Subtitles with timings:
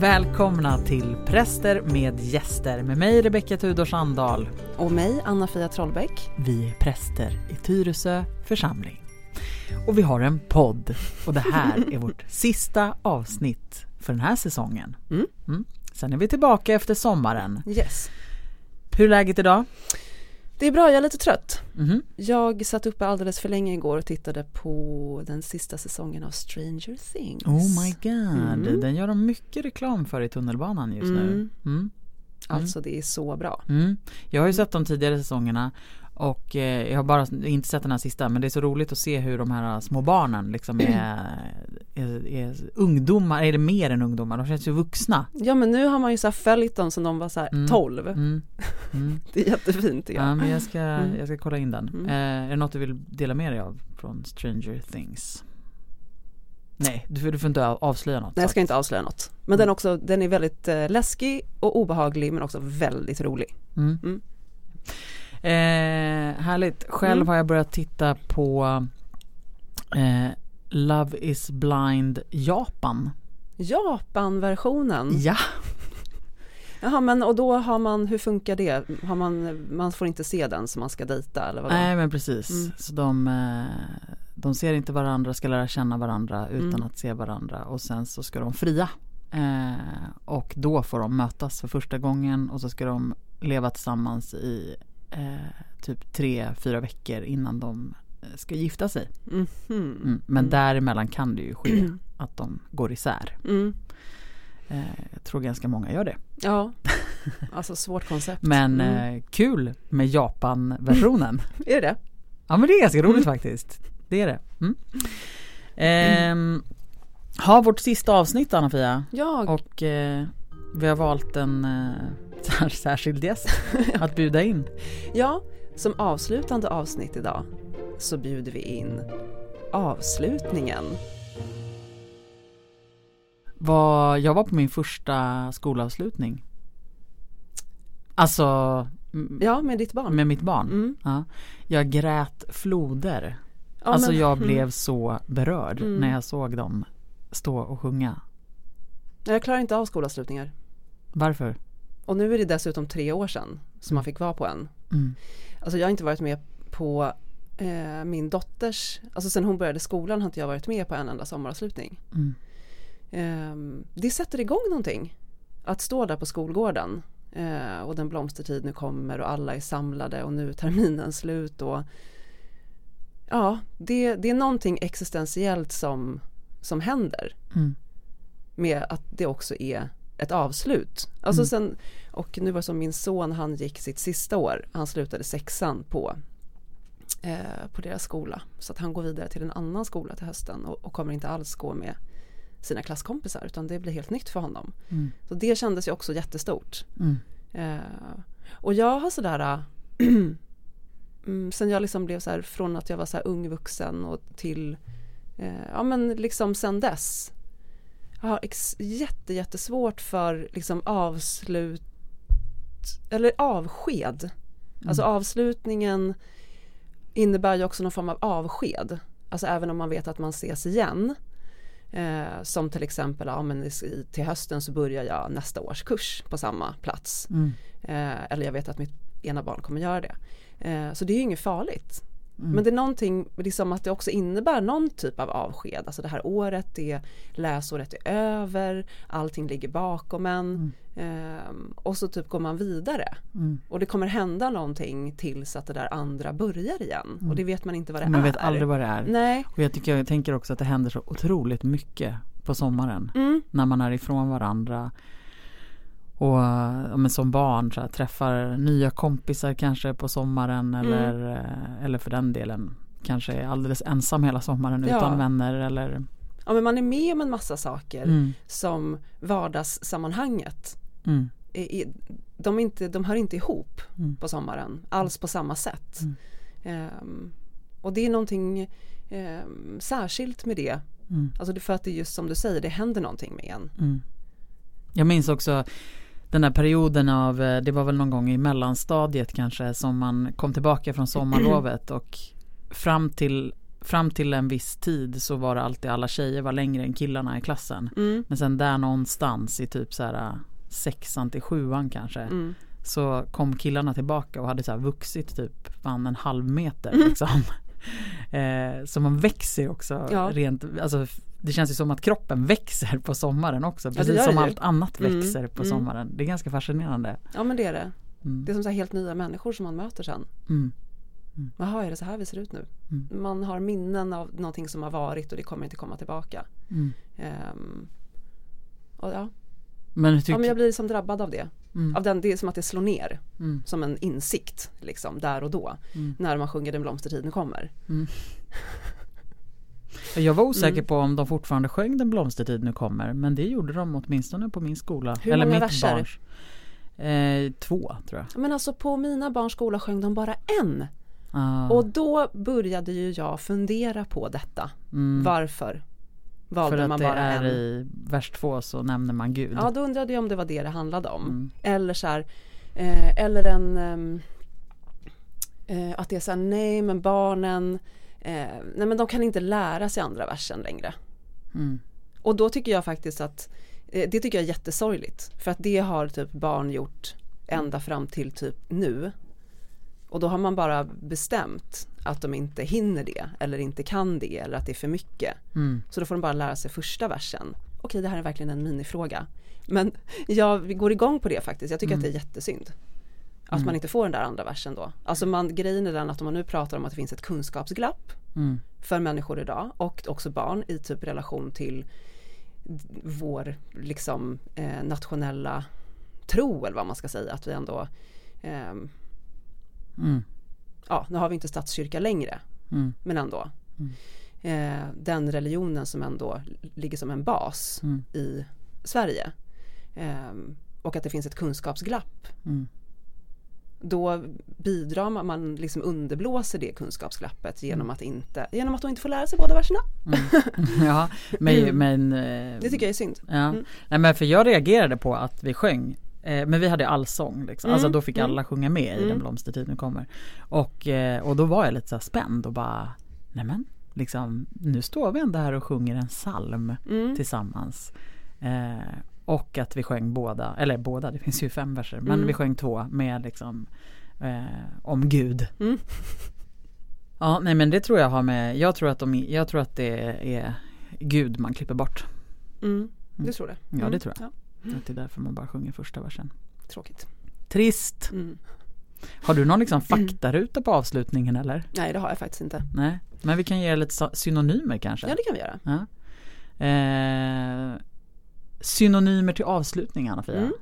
[0.00, 4.48] Välkomna till Präster med gäster med mig Rebecka Tudor Sandahl.
[4.76, 6.30] Och mig Anna-Fia Trollbäck.
[6.38, 9.02] Vi är präster i Tyresö församling.
[9.86, 10.94] Och vi har en podd
[11.26, 14.96] och det här är vårt sista avsnitt för den här säsongen.
[15.10, 15.26] Mm.
[15.48, 15.64] Mm.
[15.92, 17.62] Sen är vi tillbaka efter sommaren.
[17.66, 18.10] Yes.
[18.96, 19.64] Hur är läget idag?
[20.60, 21.60] Det är bra, jag är lite trött.
[21.72, 22.02] Mhm.
[22.16, 27.12] Jag satt uppe alldeles för länge igår och tittade på den sista säsongen av Stranger
[27.12, 27.44] Things.
[27.46, 28.80] Oh my god, Mm.
[28.80, 31.20] den gör de mycket reklam för i tunnelbanan just nu.
[31.32, 31.50] Mm.
[31.66, 31.90] Mm.
[32.48, 33.62] Alltså det är så bra.
[33.68, 33.96] Mm.
[34.30, 35.70] Jag har ju sett de tidigare säsongerna
[36.20, 38.92] och eh, jag har bara inte sett den här sista men det är så roligt
[38.92, 41.18] att se hur de här små barnen liksom är,
[41.94, 45.26] är, är ungdomar, eller mer än ungdomar, de känns ju vuxna.
[45.32, 47.48] Ja men nu har man ju så här följt dem som de var så här
[47.52, 47.68] Mm.
[47.68, 48.08] 12.
[48.08, 48.42] Mm.
[48.92, 49.20] Mm.
[49.32, 50.36] Det är jättefint tycker Ja jag.
[50.36, 51.16] men jag ska, Mm.
[51.18, 51.88] jag ska kolla in den.
[51.88, 52.06] Mm.
[52.06, 52.12] Eh,
[52.46, 55.44] är det något du vill dela med dig av från Stranger Things?
[56.76, 58.36] Nej, du, får- du får inte av- avslöja något.
[58.36, 59.30] Nej jag ska inte avslöja något.
[59.46, 63.46] Men den, också, den är väldigt eh, läskig och obehaglig men också väldigt rolig.
[65.42, 66.84] Eh, härligt.
[66.88, 67.28] Själv Mm.
[67.28, 68.64] har jag börjat titta på
[69.96, 70.30] eh,
[70.68, 73.10] Love is blind Japan.
[73.56, 75.08] Japan-versionen.
[75.12, 75.36] Ja.
[76.82, 78.84] Jaha men och då har man, hur funkar det?
[79.04, 81.74] Har man, man får inte se den som man ska dejta eller vadå?
[81.74, 82.50] Nej men precis.
[82.50, 82.72] Mm.
[82.78, 84.04] Så de, eh,
[84.34, 86.82] de ser inte varandra, ska lära känna varandra utan Mm.
[86.82, 88.88] att se varandra och sen så ska de fria.
[89.30, 89.72] Eh,
[90.24, 94.76] och då får de mötas för första gången och så ska de leva tillsammans i
[95.10, 95.36] eh,
[95.82, 99.08] typ tre, fyra veckor innan de eh, ska gifta sig.
[99.24, 99.46] Mhm.
[99.68, 100.22] Mm.
[100.26, 100.50] Men Mm.
[100.50, 103.36] däremellan kan det ju ske att de går isär.
[103.44, 103.74] Mm.
[104.68, 104.80] Eh,
[105.12, 106.16] jag tror ganska många gör det.
[106.36, 106.72] Ja,
[107.52, 108.42] alltså svårt koncept.
[108.42, 109.14] Men Mm.
[109.16, 111.40] eh, kul med Japan-versionen.
[111.66, 111.96] Är det det?
[112.46, 113.34] Ja men det är ganska roligt Mm.
[113.34, 113.80] faktiskt.
[114.08, 114.38] Det är det.
[114.60, 114.74] Mm.
[115.76, 116.62] Ehm,
[117.38, 120.26] har vårt sista avsnitt Anna-Fia Jag, och eh,
[120.74, 123.48] vi har valt en eh, sär- särskild gäst
[123.94, 124.68] att bjuda in.
[125.14, 125.42] ja,
[125.76, 127.44] som avslutande avsnitt idag
[127.98, 129.00] så bjuder vi in
[129.72, 130.84] avslutningen.
[133.58, 136.44] Var, jag var på min första skolavslutning.
[138.14, 138.44] Alltså
[139.40, 140.16] Ja, med ditt barn.
[140.16, 140.66] med mitt barn.
[140.66, 140.96] Mm.
[141.04, 141.24] Ja.
[141.66, 143.38] Jag grät floder.
[143.84, 144.46] Ja, alltså men- jag mm.
[144.48, 145.96] blev så berörd Mm.
[145.96, 146.84] när jag såg dem
[147.32, 148.20] stå och sjunga.
[149.24, 150.50] Jag klarar inte av skolavslutningar.
[151.12, 151.56] Varför?
[152.04, 154.68] Och nu är det dessutom tre år sedan som man fick vara på en.
[154.92, 155.14] Mm.
[155.60, 156.38] Alltså jag har inte varit med
[156.70, 157.12] på
[157.56, 161.08] eh, min dotters, alltså sen hon började skolan har inte jag varit med på en
[161.08, 162.00] enda sommaravslutning.
[162.14, 162.34] Mm.
[163.10, 165.16] Ehm, det sätter igång någonting.
[165.64, 170.22] Att stå där på skolgården eh, och den blomstertid nu kommer och alla är samlade
[170.22, 171.82] och nu är terminen slut och
[173.30, 176.20] ja, det, det är någonting existentiellt som,
[176.60, 177.74] som händer Mm.
[178.54, 179.88] med att det också är
[180.20, 181.08] ett avslut.
[181.20, 181.46] Alltså Mm.
[181.46, 181.76] sen,
[182.10, 185.84] och nu var det som min son, han gick sitt sista år, han slutade sexan
[185.88, 186.16] på,
[187.22, 187.38] eh,
[187.72, 188.42] på deras skola.
[188.58, 191.28] Så att han går vidare till en annan skola till hösten och, och kommer inte
[191.28, 191.94] alls gå med
[192.60, 194.72] sina klasskompisar utan det blir helt nytt för honom.
[194.88, 195.10] Mm.
[195.28, 196.84] Så det kändes ju också jättestort.
[197.00, 197.16] Mm.
[197.52, 197.84] Eh,
[198.52, 199.64] och jag har sådär
[201.26, 204.04] mm, sen jag liksom blev så här från att jag var så här ung vuxen
[204.04, 204.76] och till
[205.38, 207.32] eh, ja men liksom sen dess
[208.20, 211.82] jag har ex- jätte, jättesvårt för liksom avslut
[213.10, 214.30] eller avsked.
[214.86, 216.14] Alltså avslutningen
[217.14, 218.98] innebär ju också någon form av avsked.
[219.28, 221.14] Alltså även om man vet att man ses igen.
[221.92, 226.22] Eh, som till exempel, ja men i- till hösten så börjar jag nästa års kurs
[226.28, 227.28] på samma plats.
[227.30, 227.52] Mm.
[227.82, 228.92] Eh, eller jag vet att mitt
[229.22, 230.16] ena barn kommer göra det.
[230.58, 232.02] Eh, så det är ju inget farligt.
[232.40, 232.52] Mm.
[232.52, 235.82] Men det är någonting, liksom att det också innebär någon typ av avsked.
[235.86, 237.00] Alltså det här året, det
[237.32, 240.72] läsåret är över, allting ligger bakom en.
[240.96, 243.04] Ehm, och så typ går man vidare.
[243.34, 243.60] Mm.
[243.68, 247.28] Och det kommer hända någonting tills att det där andra börjar igen.
[247.28, 248.24] Och det vet man inte vad det Man är.
[248.24, 249.04] vet aldrig vad det är.
[249.08, 249.44] Nej.
[249.52, 252.14] Och jag, tycker, jag tänker också att det händer så otroligt mycket
[252.44, 253.12] på sommaren.
[253.14, 253.42] Mm.
[253.50, 254.90] När man är ifrån varandra.
[256.20, 260.86] Och ja, men som barn så här, träffar nya kompisar kanske på sommaren Mm.
[260.92, 264.96] eller, eh, eller för den delen kanske är alldeles ensam hela sommaren Ja.
[264.96, 266.02] utan vänner eller
[266.46, 270.76] Ja men man är med om en massa saker mm, som vardagssammanhanget.
[271.06, 271.84] mm, Är, är,
[272.36, 274.16] de, är inte, de hör inte ihop Mm.
[274.16, 276.00] på sommaren alls på samma sätt.
[276.62, 277.32] Ehm,
[277.80, 278.68] och det är någonting
[279.10, 280.80] ehm, särskilt med det.
[281.10, 283.44] mm, Alltså det för att det är just som du säger, det händer någonting med
[283.44, 283.70] en.
[283.78, 284.02] mm.
[284.92, 285.64] Jag minns också
[286.30, 290.32] den där perioden av, eh, det var väl någon gång i mellanstadiet kanske som man
[290.36, 292.18] kom tillbaka från sommarlovet och
[292.70, 296.82] fram till fram till en viss tid så var det alltid alla tjejer var längre
[296.82, 297.90] än killarna i klassen.
[297.96, 298.24] Mm.
[298.28, 300.32] Men sen där någonstans i typ så här
[300.68, 302.54] sexan till sjuan kanske Mm.
[302.84, 307.08] så kom killarna tillbaka och hade så här vuxit typ fan en halv meter Mm.
[307.08, 307.28] liksom.
[308.30, 310.30] eh, så man växer också Ja.
[310.32, 311.06] rent, alltså
[311.40, 313.92] det känns ju som att kroppen växer på sommaren också.
[313.92, 315.70] Precis som allt annat Mm, växer på mm.
[315.70, 316.16] sommaren.
[316.16, 317.16] Det är ganska fascinerande.
[317.34, 317.92] Ja men det är det.
[318.24, 318.44] Mm.
[318.44, 320.26] Det är som så här helt nya människor som man möter sen.
[320.48, 320.72] Mm.
[321.56, 322.66] Jaha, är det så här vi ser ut nu?
[322.90, 323.22] Mm.
[323.22, 326.46] Man har minnen av någonting som har varit och det kommer inte komma tillbaka.
[326.70, 326.92] Mm.
[327.16, 327.88] Ehm,
[328.96, 329.28] och ja.
[329.94, 331.48] Men, hur ja, men tyck- jag blir liksom drabbad av det.
[331.74, 331.96] mm.
[331.96, 333.20] Av den, det är som att det slår ner.
[333.38, 333.62] Mm.
[333.66, 335.76] Som en insikt liksom där och då.
[335.92, 336.14] Mm.
[336.18, 337.72] När man sjunger Den blomstertid nu kommer.
[340.16, 340.84] Jag var osäker Mm.
[340.86, 344.60] på om de fortfarande sjöng Den blomstertid nu kommer men det gjorde de åtminstone på
[344.60, 345.16] min skola.
[345.22, 345.94] Hur Eller många mitt verser?
[345.94, 346.18] barns.
[346.98, 348.40] Eh, två tror jag.
[348.42, 350.86] Men alltså på mina barns skola sjöng de bara en.
[351.32, 354.70] Ah, Och då började ju jag fundera på detta.
[354.92, 355.82] mm, Varför
[356.48, 357.46] valde för att man det bara är en?
[357.46, 359.52] i vers två så nämner man Gud.
[359.60, 361.22] Ja, då undrade jag om det var det det handlade om.
[361.22, 361.50] Mm.
[361.62, 362.26] Eller så här,
[362.74, 364.20] eh, eller en ehm,
[365.66, 367.78] eh, att det är så här, nej men barnen,
[368.20, 368.46] eh,
[368.76, 370.94] nej men de kan inte lära sig andra versen längre.
[371.54, 371.80] Mm.
[372.22, 373.48] Och då tycker jag faktiskt att
[373.88, 375.30] eh, det tycker jag är jättesorgligt.
[375.42, 377.14] För att det har typ barn gjort
[377.46, 379.12] ända fram till typ nu.
[380.08, 384.38] Och då har man bara bestämt att de inte hinner det eller inte kan det
[384.38, 385.34] eller att det är för mycket.
[385.54, 385.82] Mm.
[385.90, 387.56] Så då får de bara lära sig första versen.
[387.82, 389.26] Okej, det här är verkligen en minifråga.
[389.66, 389.92] Men
[390.28, 391.70] jag går igång på det faktiskt.
[391.70, 392.72] Jag tycker att det är jättesynd.
[393.52, 394.92] Att man inte får den där andra versen då.
[395.04, 397.22] Alltså man, grejen är den att om man nu pratar om att det finns ett
[397.22, 398.60] kunskapsglapp Mm.
[398.80, 401.84] för människor idag och också barn i typ relation till
[403.04, 405.64] vår liksom eh, nationella
[406.26, 407.88] tro eller vad man ska säga att vi ändå
[408.42, 408.88] ehm,
[409.98, 410.24] Mm.
[410.88, 412.40] ja nu har vi inte statskyrka längre
[412.72, 412.94] Mm.
[413.02, 413.50] men ändå
[414.42, 416.40] eh, den religionen som ändå
[416.74, 418.04] ligger som en bas Mm.
[418.12, 418.44] i
[418.84, 419.32] Sverige
[419.94, 422.68] Ehm, och att det finns ett kunskapsglapp Mm.
[423.80, 429.00] Då bidrar man, man liksom underblåser det kunskapsglappet genom att inte, genom att de inte
[429.02, 429.78] får lära sig båda verserna.
[430.86, 431.08] ja,
[431.40, 433.20] men, men eh, Det tycker jag är synd.
[433.26, 433.34] Ja.
[433.34, 433.64] Mm.
[433.88, 437.68] Nej men för jag reagerade på att vi sjöng eh, men vi hade allsång liksom.
[437.68, 438.30] Mm, Alltså då fick mm.
[438.30, 439.08] alla sjunga med i Mm.
[439.08, 440.06] Den blomstertid nu kommer.
[440.38, 442.88] Och, eh, och då var jag lite så spänd och bara
[443.32, 447.16] Nämen, liksom nu står vi ändå här och sjunger en psalm Mm.
[447.16, 447.92] tillsammans.
[448.40, 448.78] Eh,
[449.30, 452.26] och att vi sjöng båda, eller båda, det finns ju fem verser, men Mm.
[452.26, 453.66] vi sjöng två med liksom
[454.20, 454.44] eh,
[454.82, 455.46] om Gud.
[455.60, 455.78] Mm.
[457.18, 459.76] Ja, nej men det tror jag har med, jag tror att, de, jag tror att
[459.76, 459.98] det
[460.36, 460.54] är
[460.98, 462.04] Gud man klipper bort.
[462.62, 462.88] Mm.
[463.16, 463.56] Du tror det?
[463.70, 464.00] Ja, det Mm.
[464.00, 464.30] tror jag.
[464.62, 466.32] Ja, Att det är därför man bara sjunger första versen.
[466.68, 467.06] tråkigt.
[467.48, 468.10] Trist.
[468.12, 468.38] Mm.
[469.22, 471.62] Har du någon liksom faktaruta på avslutningen eller?
[471.76, 472.62] Nej, det har jag faktiskt inte.
[472.74, 472.98] Nej.
[473.22, 475.08] Men vi kan ge lite synonymer kanske.
[475.08, 475.58] Ja, det kan vi göra.
[475.62, 475.86] Ja.
[476.66, 477.74] Eh,
[478.60, 480.40] synonymer till avslutning Anna-Fia.
[480.40, 480.52] Mm.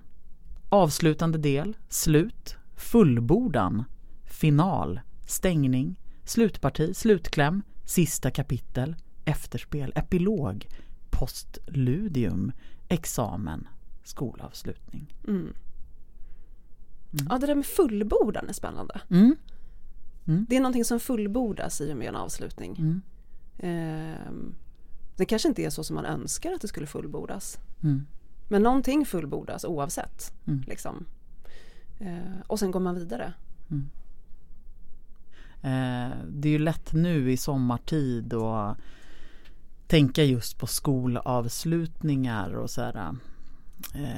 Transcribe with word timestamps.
Avslutande 0.69 1.39
del, 1.39 1.77
slut, 1.89 2.57
fullbordan, 2.77 3.85
final, 4.25 5.01
stängning, 5.27 6.01
slutparti, 6.25 6.97
slutkläm, 6.97 7.63
sista 7.85 8.31
kapitel, 8.31 8.97
efterspel, 9.25 9.93
epilog, 9.97 10.67
postludium, 11.11 12.53
examen, 12.89 13.69
skolavslutning. 14.05 15.15
Mm. 15.27 15.55
Ja, 17.29 17.39
det 17.39 17.47
där 17.47 17.55
med 17.55 17.67
fullbordan 17.67 18.49
är 18.49 18.53
spännande. 18.53 19.01
Mm. 19.11 19.37
Det 20.49 20.57
är 20.57 20.61
någonting 20.61 20.85
som 20.85 21.01
fullbordas 21.01 21.81
i 21.81 21.93
och 21.93 21.97
med 21.97 22.09
en 22.09 22.17
avslutning. 22.17 22.77
Mm. 22.79 23.03
Ehm, 23.59 24.55
det 25.19 25.25
kanske 25.25 25.49
inte 25.49 25.63
är 25.63 25.71
så 25.71 25.85
som 25.85 25.97
man 25.97 26.05
önskar 26.05 26.53
att 26.53 26.61
det 26.61 26.69
skulle 26.69 26.87
fullbordas. 26.87 27.59
Mm. 27.83 28.07
Men 28.49 28.63
någonting 28.63 29.07
fullbordas 29.07 29.65
oavsett. 29.65 30.33
Mm. 30.47 30.65
Liksom. 30.67 31.07
Eh, 31.99 32.41
och 32.47 32.59
sen 32.59 32.71
går 32.71 32.81
man 32.81 32.95
vidare. 32.95 33.33
Eh, 35.63 36.17
det 36.29 36.49
är 36.49 36.53
ju 36.53 36.59
lätt 36.59 36.93
nu 36.93 37.33
i 37.33 37.37
sommartid 37.37 38.33
och 38.33 38.77
tänka 39.87 40.25
just 40.25 40.59
på 40.59 40.67
skolavslutningar 40.67 42.55
och 42.55 42.71
så 42.71 42.83
här. 42.83 43.17
Eh, 43.95 44.09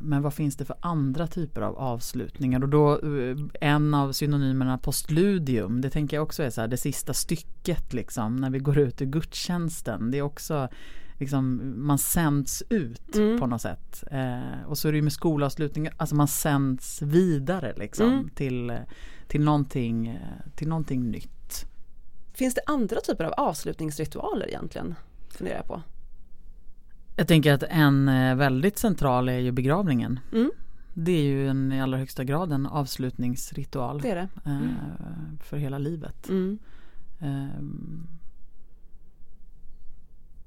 men 0.00 0.22
vad 0.22 0.34
finns 0.34 0.56
det 0.56 0.64
för 0.64 0.76
andra 0.80 1.26
typer 1.26 1.60
av 1.60 1.78
avslutningar? 1.78 2.62
Och 2.62 2.68
då 2.68 2.92
eh, 2.92 3.36
en 3.60 3.94
av 3.94 4.12
synonymerna 4.12 4.78
postludium, 4.78 5.80
det 5.80 5.90
tänker 5.90 6.16
jag 6.16 6.22
också 6.24 6.42
är 6.42 6.50
så 6.50 6.60
här 6.60 6.68
det 6.68 6.76
sista 6.76 7.14
stycket 7.14 7.92
liksom 7.92 8.36
när 8.36 8.50
vi 8.50 8.58
går 8.58 8.78
ut 8.78 9.02
ur 9.02 9.06
gudstjänsten. 9.06 10.10
Det 10.10 10.18
är 10.18 10.22
också 10.22 10.68
liksom 11.18 11.72
man 11.86 11.98
sänds 11.98 12.62
ut 12.68 13.16
Mm. 13.16 13.40
på 13.40 13.46
något 13.46 13.62
sätt. 13.62 14.04
Eh, 14.10 14.62
och 14.66 14.78
så 14.78 14.88
är 14.88 14.92
det 14.92 14.96
ju 14.98 15.02
med 15.02 15.12
skolavslutningar, 15.12 15.94
alltså 15.96 16.14
man 16.14 16.28
sänds 16.28 17.02
vidare 17.02 17.74
liksom 17.76 18.10
Mm. 18.12 18.28
till, 18.28 18.78
till, 19.28 19.40
någonting, 19.44 20.18
till 20.54 20.68
någonting 20.68 21.10
nytt. 21.10 21.66
Finns 22.32 22.54
det 22.54 22.60
andra 22.66 23.00
typer 23.00 23.24
av 23.24 23.32
avslutningsritualer 23.32 24.48
egentligen? 24.48 24.94
Funderar 25.28 25.56
jag 25.56 25.66
på. 25.66 25.82
Jag 27.16 27.28
tänker 27.28 27.52
att 27.52 27.62
en 27.62 28.08
eh, 28.08 28.34
väldigt 28.36 28.78
central 28.78 29.28
är 29.28 29.38
ju 29.38 29.52
begravningen. 29.52 30.20
Mm, 30.32 30.50
Det 30.94 31.12
är 31.12 31.22
ju 31.22 31.48
en, 31.48 31.72
i 31.72 31.80
allra 31.80 31.98
högsta 31.98 32.24
grad 32.24 32.52
en 32.52 32.66
avslutningsritual 32.66 34.00
det 34.00 34.14
det. 34.14 34.28
eh, 34.50 35.38
för 35.40 35.56
hela 35.56 35.78
livet. 35.78 36.28
Mm, 36.28 36.58
Ehm, 37.20 38.06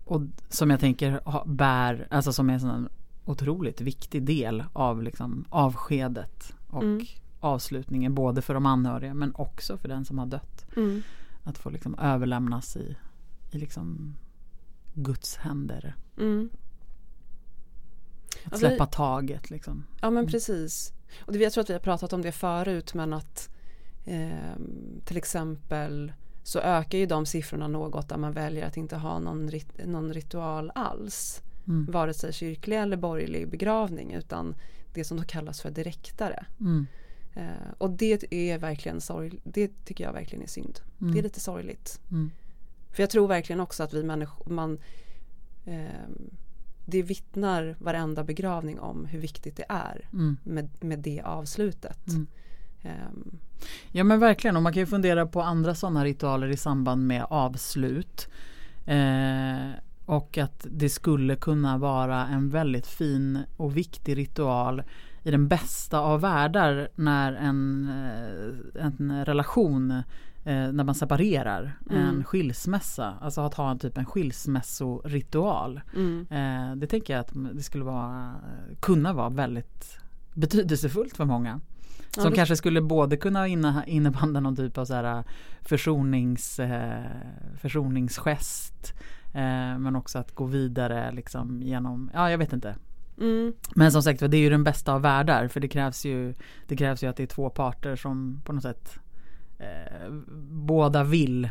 och 0.05 0.21
som 0.49 0.69
jag 0.69 0.79
tänker 0.79 1.21
bär, 1.45 2.07
alltså 2.11 2.33
som 2.33 2.49
är 2.49 2.65
en 2.65 2.89
otroligt 3.25 3.81
viktig 3.81 4.23
del 4.23 4.63
av 4.73 5.03
liksom 5.03 5.45
avskedet 5.49 6.53
och 6.67 6.83
Mm. 6.83 7.05
avslutningen 7.39 8.15
både 8.15 8.41
för 8.41 8.53
de 8.53 8.65
anhöriga 8.65 9.13
men 9.13 9.35
också 9.35 9.77
för 9.77 9.87
den 9.87 10.05
som 10.05 10.19
har 10.19 10.25
dött. 10.25 10.65
mm, 10.75 11.01
Att 11.43 11.57
få 11.57 11.69
liksom 11.69 11.95
överlämnas 11.99 12.75
i, 12.77 12.95
i 13.51 13.57
liksom 13.57 14.15
Guds 14.93 15.35
händer. 15.35 15.95
mm. 16.17 16.49
Att 18.45 18.53
vi- 18.53 18.57
släppa 18.57 18.85
taget 18.85 19.49
liksom. 19.49 19.85
Ja 20.01 20.09
men 20.09 20.27
precis. 20.27 20.93
Och 21.19 21.33
det, 21.33 21.39
jag 21.39 21.53
tror 21.53 21.61
att 21.61 21.69
vi 21.69 21.73
har 21.73 21.79
pratat 21.79 22.13
om 22.13 22.21
det 22.21 22.31
förut 22.31 22.93
men 22.93 23.13
att 23.13 23.49
ehm, 24.05 25.01
till 25.05 25.17
exempel 25.17 26.13
så 26.43 26.59
ökar 26.59 26.97
ju 26.97 27.05
de 27.05 27.25
siffrorna 27.25 27.67
något 27.67 28.09
där 28.09 28.17
man 28.17 28.31
väljer 28.33 28.65
att 28.65 28.77
inte 28.77 28.95
ha 28.95 29.19
någon, 29.19 29.49
rit 29.51 29.85
någon 29.85 30.13
ritual 30.13 30.71
alls. 30.75 31.41
Mm. 31.67 31.85
Vare 31.91 32.13
sig 32.13 32.33
kyrklig 32.33 32.77
eller 32.77 32.97
borgerlig 32.97 33.49
begravning 33.49 34.13
utan 34.13 34.55
det 34.93 35.03
som 35.03 35.17
då 35.17 35.23
kallas 35.23 35.61
för 35.61 35.71
direktare. 35.71 36.45
Mm. 36.59 36.87
Eh, 37.35 37.71
och 37.77 37.89
det 37.89 38.33
är 38.33 38.57
verkligen 38.57 39.01
sorg, 39.01 39.39
det 39.43 39.85
tycker 39.85 40.03
jag 40.03 40.13
verkligen 40.13 40.43
är 40.43 40.47
synd. 40.47 40.79
Mm. 41.01 41.13
Det 41.13 41.19
är 41.19 41.23
lite 41.23 41.39
sorgligt. 41.39 42.01
Mm. 42.11 42.31
För 42.91 43.03
jag 43.03 43.09
tror 43.09 43.27
verkligen 43.27 43.59
också 43.59 43.83
att 43.83 43.93
vi 43.93 44.03
människor, 44.03 44.51
man 44.51 44.77
eh, 45.65 46.09
det 46.85 47.03
vittnar 47.03 47.75
varenda 47.79 48.23
begravning 48.23 48.79
om 48.79 49.05
hur 49.05 49.19
viktigt 49.19 49.55
det 49.57 49.65
är 49.69 50.09
Mm. 50.13 50.37
med, 50.43 50.69
med 50.79 50.99
det 50.99 51.21
avslutet. 51.21 52.07
Mm. 52.07 52.27
Ehm, 52.81 53.37
Ja 53.91 54.03
men 54.03 54.19
verkligen 54.19 54.55
och 54.55 54.63
man 54.63 54.73
kan 54.73 54.79
ju 54.79 54.85
fundera 54.85 55.25
på 55.25 55.41
andra 55.41 55.75
sådana 55.75 56.05
ritualer 56.05 56.47
i 56.47 56.57
samband 56.57 57.07
med 57.07 57.25
avslut. 57.29 58.27
Eh, 58.85 59.69
och 60.05 60.37
att 60.37 60.67
det 60.71 60.89
skulle 60.89 61.35
kunna 61.35 61.77
vara 61.77 62.27
en 62.27 62.49
väldigt 62.49 62.87
fin 62.87 63.39
och 63.57 63.77
viktig 63.77 64.17
ritual 64.17 64.83
i 65.23 65.31
den 65.31 65.47
bästa 65.47 65.99
av 65.99 66.21
världar 66.21 66.89
när 66.95 67.33
en, 67.33 67.89
eh, 67.89 68.85
en 68.85 69.25
relation 69.25 70.03
eh, 70.45 70.71
när 70.71 70.83
man 70.83 70.95
separerar, 70.95 71.77
Mm. 71.89 72.01
en 72.09 72.23
skilsmässa, 72.23 73.13
alltså 73.21 73.41
att 73.41 73.53
ha 73.53 73.71
en 73.71 73.79
typ 73.79 73.97
en 73.97 74.05
skilsmässoritual. 74.05 75.81
mm, 75.95 76.27
Eh, 76.29 76.75
det 76.75 76.87
tänker 76.87 77.13
jag 77.13 77.19
att 77.21 77.31
det 77.55 77.63
skulle 77.63 77.83
vara, 77.83 78.35
kunna 78.79 79.13
vara 79.13 79.29
väldigt 79.29 79.97
betydelsefullt 80.33 81.17
för 81.17 81.25
många. 81.25 81.59
Ja, 82.15 82.21
Som 82.21 82.31
det- 82.31 82.35
kanske 82.35 82.55
skulle 82.55 82.81
både 82.81 83.17
kunna 83.17 83.47
inne- 83.47 83.83
innebära 83.87 84.25
någon 84.25 84.55
typ 84.55 84.77
av 84.77 84.85
så 84.85 84.93
här 84.93 85.23
försonings, 85.61 86.59
eh, 86.59 87.03
försoningsgest 87.57 88.93
eh, 89.33 89.77
men 89.79 89.95
också 89.95 90.19
att 90.19 90.35
gå 90.35 90.45
vidare 90.45 91.11
liksom 91.11 91.61
genom, 91.61 92.11
ja 92.13 92.31
jag 92.31 92.37
vet 92.37 92.53
inte. 92.53 92.75
mm, 93.21 93.53
Men 93.75 93.91
som 93.91 94.03
sagt 94.03 94.19
det 94.19 94.37
är 94.37 94.41
ju 94.41 94.49
den 94.49 94.63
bästa 94.63 94.93
av 94.93 95.01
världar 95.01 95.47
för 95.47 95.59
det 95.59 95.67
krävs 95.67 96.05
ju 96.05 96.33
Det 96.67 96.75
krävs 96.77 97.03
ju 97.03 97.07
att 97.07 97.15
det 97.15 97.23
är 97.23 97.27
två 97.27 97.49
parter 97.49 97.95
som 97.95 98.41
på 98.45 98.53
något 98.53 98.63
sätt 98.63 98.99
eh, 99.59 100.09
Båda 100.51 101.03
vill 101.03 101.49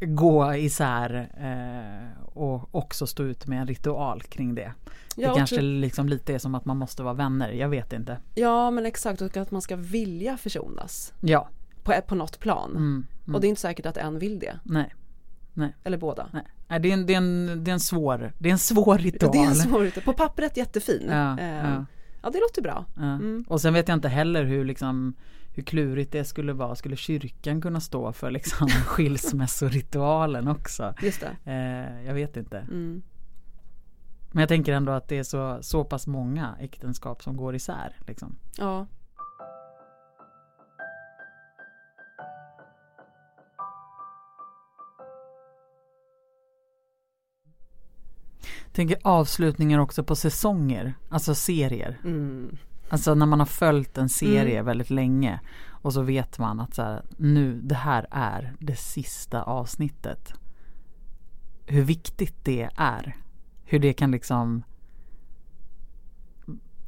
gå 0.00 0.54
isär 0.54 1.30
eh, 1.40 2.22
och 2.26 2.74
också 2.74 3.06
stå 3.06 3.22
ut 3.22 3.46
med 3.46 3.60
en 3.60 3.66
ritual 3.66 4.22
kring 4.22 4.54
det. 4.54 4.72
ja, 5.16 5.28
det 5.30 5.36
kanske 5.36 5.60
liksom 5.60 6.08
lite 6.08 6.34
är 6.34 6.38
som 6.38 6.54
att 6.54 6.64
man 6.64 6.76
måste 6.76 7.02
vara 7.02 7.14
vänner, 7.14 7.50
jag 7.52 7.68
vet 7.68 7.92
inte. 7.92 8.18
ja 8.34 8.70
men 8.70 8.86
exakt 8.86 9.20
och 9.22 9.36
att 9.36 9.50
man 9.50 9.62
ska 9.62 9.76
vilja 9.76 10.36
försonas 10.36 11.12
Ja. 11.20 11.48
på, 11.82 11.92
på 12.06 12.14
något 12.14 12.40
plan. 12.40 12.70
Mm, 12.70 13.06
mm. 13.24 13.34
Och 13.34 13.40
det 13.40 13.46
är 13.46 13.48
inte 13.48 13.60
säkert 13.60 13.86
att 13.86 13.96
en 13.96 14.18
vill 14.18 14.38
det. 14.38 14.58
Nej. 14.64 14.94
Eller 15.84 15.98
båda. 15.98 16.28
Nej, 16.32 16.42
Nej, 16.68 16.80
det, 16.80 16.88
är 16.90 16.92
en, 16.94 17.06
det, 17.06 17.12
är 17.14 17.16
en, 17.16 17.64
det 17.64 17.70
är 17.70 17.72
en 17.72 17.80
svår, 17.80 18.32
det 18.38 18.48
är 18.48 18.52
en 18.52 18.58
svår 18.58 18.98
ritual. 18.98 19.32
Det 19.32 19.38
är 19.38 19.46
en 19.46 19.54
svår, 19.54 20.00
på 20.04 20.12
pappret 20.12 20.56
jättefin. 20.56 21.06
Ja, 21.10 21.38
Eh, 21.38 21.46
ja, 21.56 21.84
ja, 22.22 22.30
det 22.30 22.38
låter 22.40 22.62
bra. 22.62 22.84
ja. 22.96 23.02
Mm. 23.02 23.44
Och 23.48 23.60
sen 23.60 23.74
vet 23.74 23.88
jag 23.88 23.96
inte 23.96 24.08
heller 24.08 24.44
hur 24.44 24.64
liksom 24.64 25.14
hur 25.52 25.62
klurigt 25.62 26.12
det 26.12 26.24
skulle 26.24 26.52
vara. 26.52 26.74
Skulle 26.74 26.96
kyrkan 26.96 27.60
kunna 27.60 27.80
stå 27.80 28.12
för 28.12 28.30
liksom 28.30 28.68
skilsmässoritualen 28.86 30.48
också? 30.48 30.94
Just 31.02 31.20
det. 31.20 31.50
Eh, 31.52 32.06
jag 32.06 32.14
vet 32.14 32.36
inte. 32.36 32.58
Mm. 32.58 33.02
Men 34.32 34.40
jag 34.40 34.48
tänker 34.48 34.72
ändå 34.72 34.92
att 34.92 35.08
det 35.08 35.18
är 35.18 35.22
så, 35.22 35.58
så 35.62 35.84
pass 35.84 36.06
många 36.06 36.56
äktenskap 36.60 37.22
som 37.22 37.36
går 37.36 37.54
isär. 37.54 37.96
Liksom. 38.06 38.36
Ja. 38.56 38.86
Tänker 48.72 48.98
avslutningar 49.02 49.78
också 49.78 50.04
på 50.04 50.16
säsonger, 50.16 50.94
alltså 51.08 51.34
serier. 51.34 52.00
Mm. 52.04 52.58
Alltså 52.90 53.14
när 53.14 53.26
man 53.26 53.38
har 53.38 53.46
följt 53.46 53.98
en 53.98 54.08
serie 54.08 54.54
Mm. 54.54 54.66
väldigt 54.66 54.90
länge 54.90 55.40
och 55.68 55.92
så 55.92 56.02
vet 56.02 56.38
man 56.38 56.60
att 56.60 56.74
så 56.74 56.82
här, 56.82 57.02
nu, 57.16 57.60
det 57.60 57.74
här 57.74 58.06
är 58.10 58.54
det 58.58 58.76
sista 58.76 59.42
avsnittet. 59.42 60.32
Hur 61.66 61.82
viktigt 61.82 62.44
det 62.44 62.68
är. 62.76 63.16
Hur 63.64 63.78
det 63.78 63.92
kan 63.92 64.10
liksom 64.10 64.62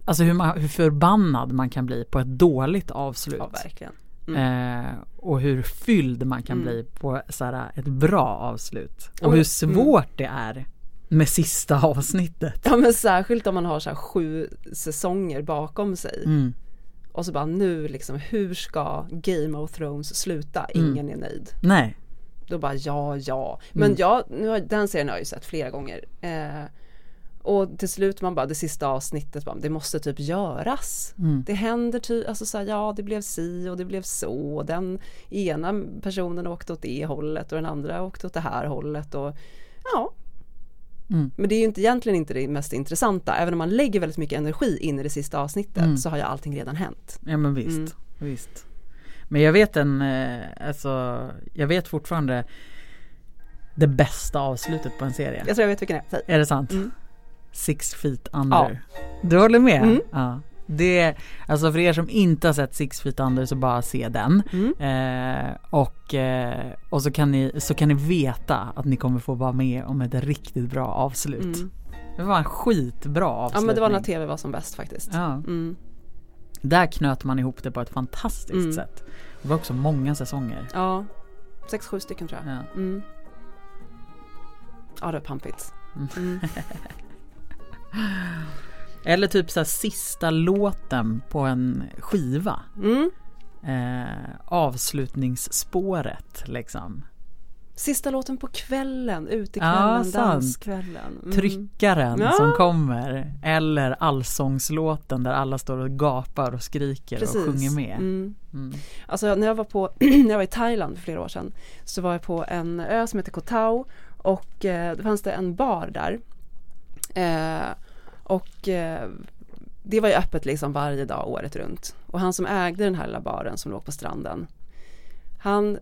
Alltså 0.05 0.23
hur, 0.25 0.33
man, 0.33 0.59
hur 0.59 0.69
förbannad 0.69 1.53
man 1.53 1.71
kan 1.71 1.87
bli 1.87 2.05
på 2.05 2.19
ett 2.21 2.27
dåligt 2.27 2.91
avslut. 2.91 3.39
ja, 3.39 3.51
verkligen. 3.65 3.93
Eh, 4.37 4.91
och 5.17 5.41
hur 5.41 5.63
fylld 5.63 6.27
man 6.27 6.43
kan 6.43 6.57
Mm. 6.57 6.65
bli 6.65 6.85
på 7.01 7.23
så 7.29 7.45
här, 7.45 7.73
ett 7.75 7.85
bra 7.89 8.27
avslut. 8.27 9.11
Och 9.23 9.33
hur 9.37 9.45
svårt 9.45 10.19
det 10.19 10.25
är 10.25 10.67
med 11.13 11.29
sista 11.29 11.81
avsnittet. 11.87 12.61
Ja 12.65 12.77
men 12.77 12.93
särskilt 12.95 13.47
om 13.47 13.55
man 13.55 13.65
har 13.65 13.81
så 13.81 13.91
här 13.91 13.97
sju 13.97 14.49
säsonger 14.73 15.43
bakom 15.43 15.97
sig. 15.97 16.23
Mm. 16.25 16.55
Och 17.13 17.27
så 17.27 17.33
bara 17.33 17.47
nu 17.47 17.89
liksom 17.89 18.17
hur 18.17 18.55
ska 18.55 19.07
Game 19.11 19.59
of 19.59 19.73
Thrones 19.73 20.15
sluta? 20.15 20.65
Mm. 20.65 20.87
Ingen 20.91 21.11
är 21.11 21.17
nöjd. 21.17 21.51
Nej. 21.63 21.97
Då 22.49 22.59
bara 22.59 22.75
ja, 22.75 23.17
ja. 23.17 23.61
Men 23.73 23.85
Mm. 23.87 23.97
jag, 23.99 24.25
nu 24.31 24.49
har, 24.49 24.59
den 24.59 24.89
serien 24.89 25.09
har 25.09 25.15
jag 25.15 25.21
ju 25.21 25.25
sett 25.25 25.45
flera 25.45 25.71
gånger. 25.71 26.05
Eh, 26.21 26.65
och 27.43 27.79
till 27.79 27.89
slut 27.89 28.23
man 28.23 28.35
bara 28.35 28.47
det 28.47 28.55
sista 28.55 28.87
avsnittet, 28.87 29.45
bara, 29.45 29.57
det 29.57 29.71
måste 29.71 30.01
typ 30.01 30.21
göras. 30.21 31.15
Mm. 31.19 31.43
Det 31.47 31.55
händer 31.55 31.99
ty, 31.99 32.25
alltså 32.25 32.47
så 32.47 32.59
här, 32.59 32.65
ja 32.65 32.93
det 32.97 33.03
blev 33.03 33.21
si 33.21 33.69
och 33.69 33.77
det 33.77 33.85
blev 33.85 34.03
så. 34.03 34.57
Och 34.57 34.67
den 34.67 34.99
ena 35.31 35.75
personen 36.03 36.47
åkte 36.47 36.73
åt 36.73 36.83
det 36.83 37.07
hållet 37.07 37.53
och 37.53 37.57
den 37.57 37.67
andra 37.67 38.03
åkte 38.03 38.27
åt 38.27 38.35
det 38.35 38.41
här 38.41 38.67
hållet. 38.67 39.15
Och, 39.15 39.37
ja. 39.95 40.13
Mm. 41.11 41.31
Men 41.37 41.49
det 41.49 41.55
är 41.55 41.59
ju 41.59 41.65
inte, 41.65 41.81
egentligen 41.81 42.17
inte 42.17 42.35
det 42.35 42.49
mest 42.49 42.73
intressanta. 42.73 43.35
Även 43.37 43.55
om 43.55 43.59
man 43.59 43.71
lägger 43.71 44.01
väldigt 44.01 44.19
mycket 44.19 44.39
energi 44.39 44.79
in 44.81 44.99
i 45.01 45.03
det 45.03 45.11
sista 45.11 45.39
avsnittet 45.39 45.83
Mm. 45.83 45.97
så 45.97 46.11
har 46.11 46.17
ju 46.17 46.23
allting 46.23 46.57
redan 46.57 46.77
hänt. 46.77 47.19
Ja 47.27 47.37
men 47.37 47.55
visst, 47.55 47.69
Mm. 47.79 47.89
visst. 48.19 48.67
Men 49.29 49.43
jag 49.43 49.53
vet 49.53 49.77
en, 49.77 50.03
eh, 50.03 50.41
alltså, 50.69 51.31
jag 51.53 51.67
vet 51.67 51.89
fortfarande 51.89 52.45
det 53.75 53.87
bästa 53.87 54.41
avslutet 54.41 54.99
på 54.99 55.05
en 55.05 55.13
serie. 55.13 55.45
Jag 55.47 55.57
tror 55.57 55.61
jag 55.63 55.69
vet 55.69 55.83
vilken 55.83 56.01
det 56.11 56.17
är. 56.17 56.35
Är 56.35 56.39
det 56.39 56.47
sant? 56.47 56.73
Mm. 56.73 56.91
Six 57.53 57.95
feet 57.95 58.29
under. 58.33 58.83
Du 59.23 59.39
håller 59.39 59.59
med? 59.59 59.83
Mm. 59.83 60.01
Ja. 60.13 60.41
Det, 60.77 61.15
alltså 61.49 61.73
för 61.73 61.79
er 61.79 61.93
som 61.93 62.11
inte 62.11 62.49
har 62.49 62.53
sett 62.53 62.75
Six 62.75 63.01
feet 63.01 63.21
under 63.21 63.47
så 63.47 63.57
bara 63.57 63.83
se 63.83 64.09
den. 64.09 64.43
Mm. 64.53 64.75
Eh, 64.79 65.57
och 65.71 66.15
eh, 66.15 66.73
och 66.91 67.03
så, 67.03 67.11
kan 67.11 67.31
ni, 67.31 67.53
så 67.61 67.75
kan 67.75 67.89
ni 67.89 67.95
veta 67.95 68.57
att 68.77 68.85
ni 68.85 68.97
kommer 68.97 69.19
få 69.19 69.35
vara 69.35 69.53
med 69.53 69.85
om 69.85 70.01
ett 70.01 70.15
riktigt 70.15 70.71
bra 70.71 70.87
avslut. 70.87 71.57
Mm. 71.57 71.71
Det 72.17 72.23
var 72.23 72.39
en 72.39 72.45
skitbra 72.45 73.25
Ja 73.25 73.27
avslutning. 73.27 73.67
men 73.67 73.75
det 73.75 73.81
var 73.81 73.91
när 73.91 74.01
tv 74.01 74.27
var 74.27 74.37
som 74.37 74.53
bäst 74.53 74.75
faktiskt. 74.75 75.11
Ja. 75.13 75.33
Mm. 75.35 75.77
Där 76.61 76.87
knöt 76.87 77.25
man 77.25 77.39
ihop 77.39 77.63
det 77.63 77.71
på 77.71 77.81
ett 77.81 77.91
fantastiskt 77.91 78.53
Mm. 78.55 78.73
sätt. 78.73 79.05
Det 79.43 79.49
var 79.49 79.57
också 79.57 79.73
många 79.75 80.15
säsonger. 80.15 80.69
Ja, 80.75 81.05
sex, 81.71 81.87
sju 81.87 82.01
stycken 82.01 82.29
tror 82.29 82.41
jag. 82.47 82.55
Ja. 82.55 82.59
Mm. 82.75 83.03
Ja, 85.01 85.07
det 85.07 85.13
var 85.13 85.21
pampigt. 85.21 85.75
Eller 89.05 89.27
typ 89.27 89.51
så 89.51 89.65
sista 89.65 90.31
låten 90.31 91.23
på 91.31 91.39
en 91.41 91.85
skiva. 91.99 92.61
Mm. 92.77 93.11
Eh, 93.65 94.35
avslutningsspåret 94.45 96.43
liksom. 96.49 97.05
Sista 97.75 98.11
låten 98.11 98.37
på 98.37 98.47
kvällen, 98.47 99.29
Ja, 99.31 99.37
utekvällen, 99.37 100.05
sant. 100.05 100.15
danskvällen. 100.15 101.19
Mm. 101.23 101.33
Tryckaren 101.37 102.19
Ja. 102.21 102.31
som 102.33 102.53
kommer. 102.53 103.35
Eller 103.43 103.97
allsångslåten 104.01 105.23
där 105.23 105.33
alla 105.33 105.59
står 105.59 105.79
och 105.79 105.91
gapar 105.91 106.55
och 106.55 106.63
skriker 106.63 107.19
Precis. 107.19 107.37
och 107.37 107.45
sjunger 107.45 107.71
med. 107.71 107.97
Mm. 107.99 108.35
Mm. 108.55 108.73
Alltså 109.07 109.35
när 109.35 109.47
jag 109.47 109.55
var 109.55 109.65
på, 109.65 109.91
när 110.01 110.29
jag 110.31 110.37
var 110.37 110.43
i 110.43 110.47
Thailand 110.47 110.97
för 110.97 111.03
flera 111.05 111.21
år 111.21 111.29
sedan 111.29 111.53
så 111.85 112.03
var 112.03 112.13
jag 112.13 112.23
på 112.23 112.45
en 112.49 112.81
ö 112.81 113.07
som 113.07 113.19
heter 113.19 113.33
Koh 113.33 113.45
Tao 113.45 113.87
och 114.19 114.65
eh, 114.65 114.97
det 114.97 115.03
fanns 115.03 115.23
det 115.23 115.33
en 115.33 115.55
bar 115.55 115.91
där. 115.95 116.21
Eh, 117.15 117.67
och 118.33 118.69
eh, 118.69 119.09
det 119.83 120.01
var 120.01 120.09
ju 120.09 120.15
öppet 120.15 120.45
liksom 120.45 120.73
varje 120.73 121.05
dag 121.05 121.29
året 121.29 121.57
runt. 121.57 121.95
Och 122.07 122.21
han 122.21 122.33
som 122.33 122.47
ägde 122.47 122.85
den 122.85 122.95
här 122.95 123.07
lilla 123.07 123.21
baren 123.21 123.59
som 123.59 123.73
låg 123.73 123.85
på 123.85 123.93
stranden 123.93 124.47
han 125.39 125.79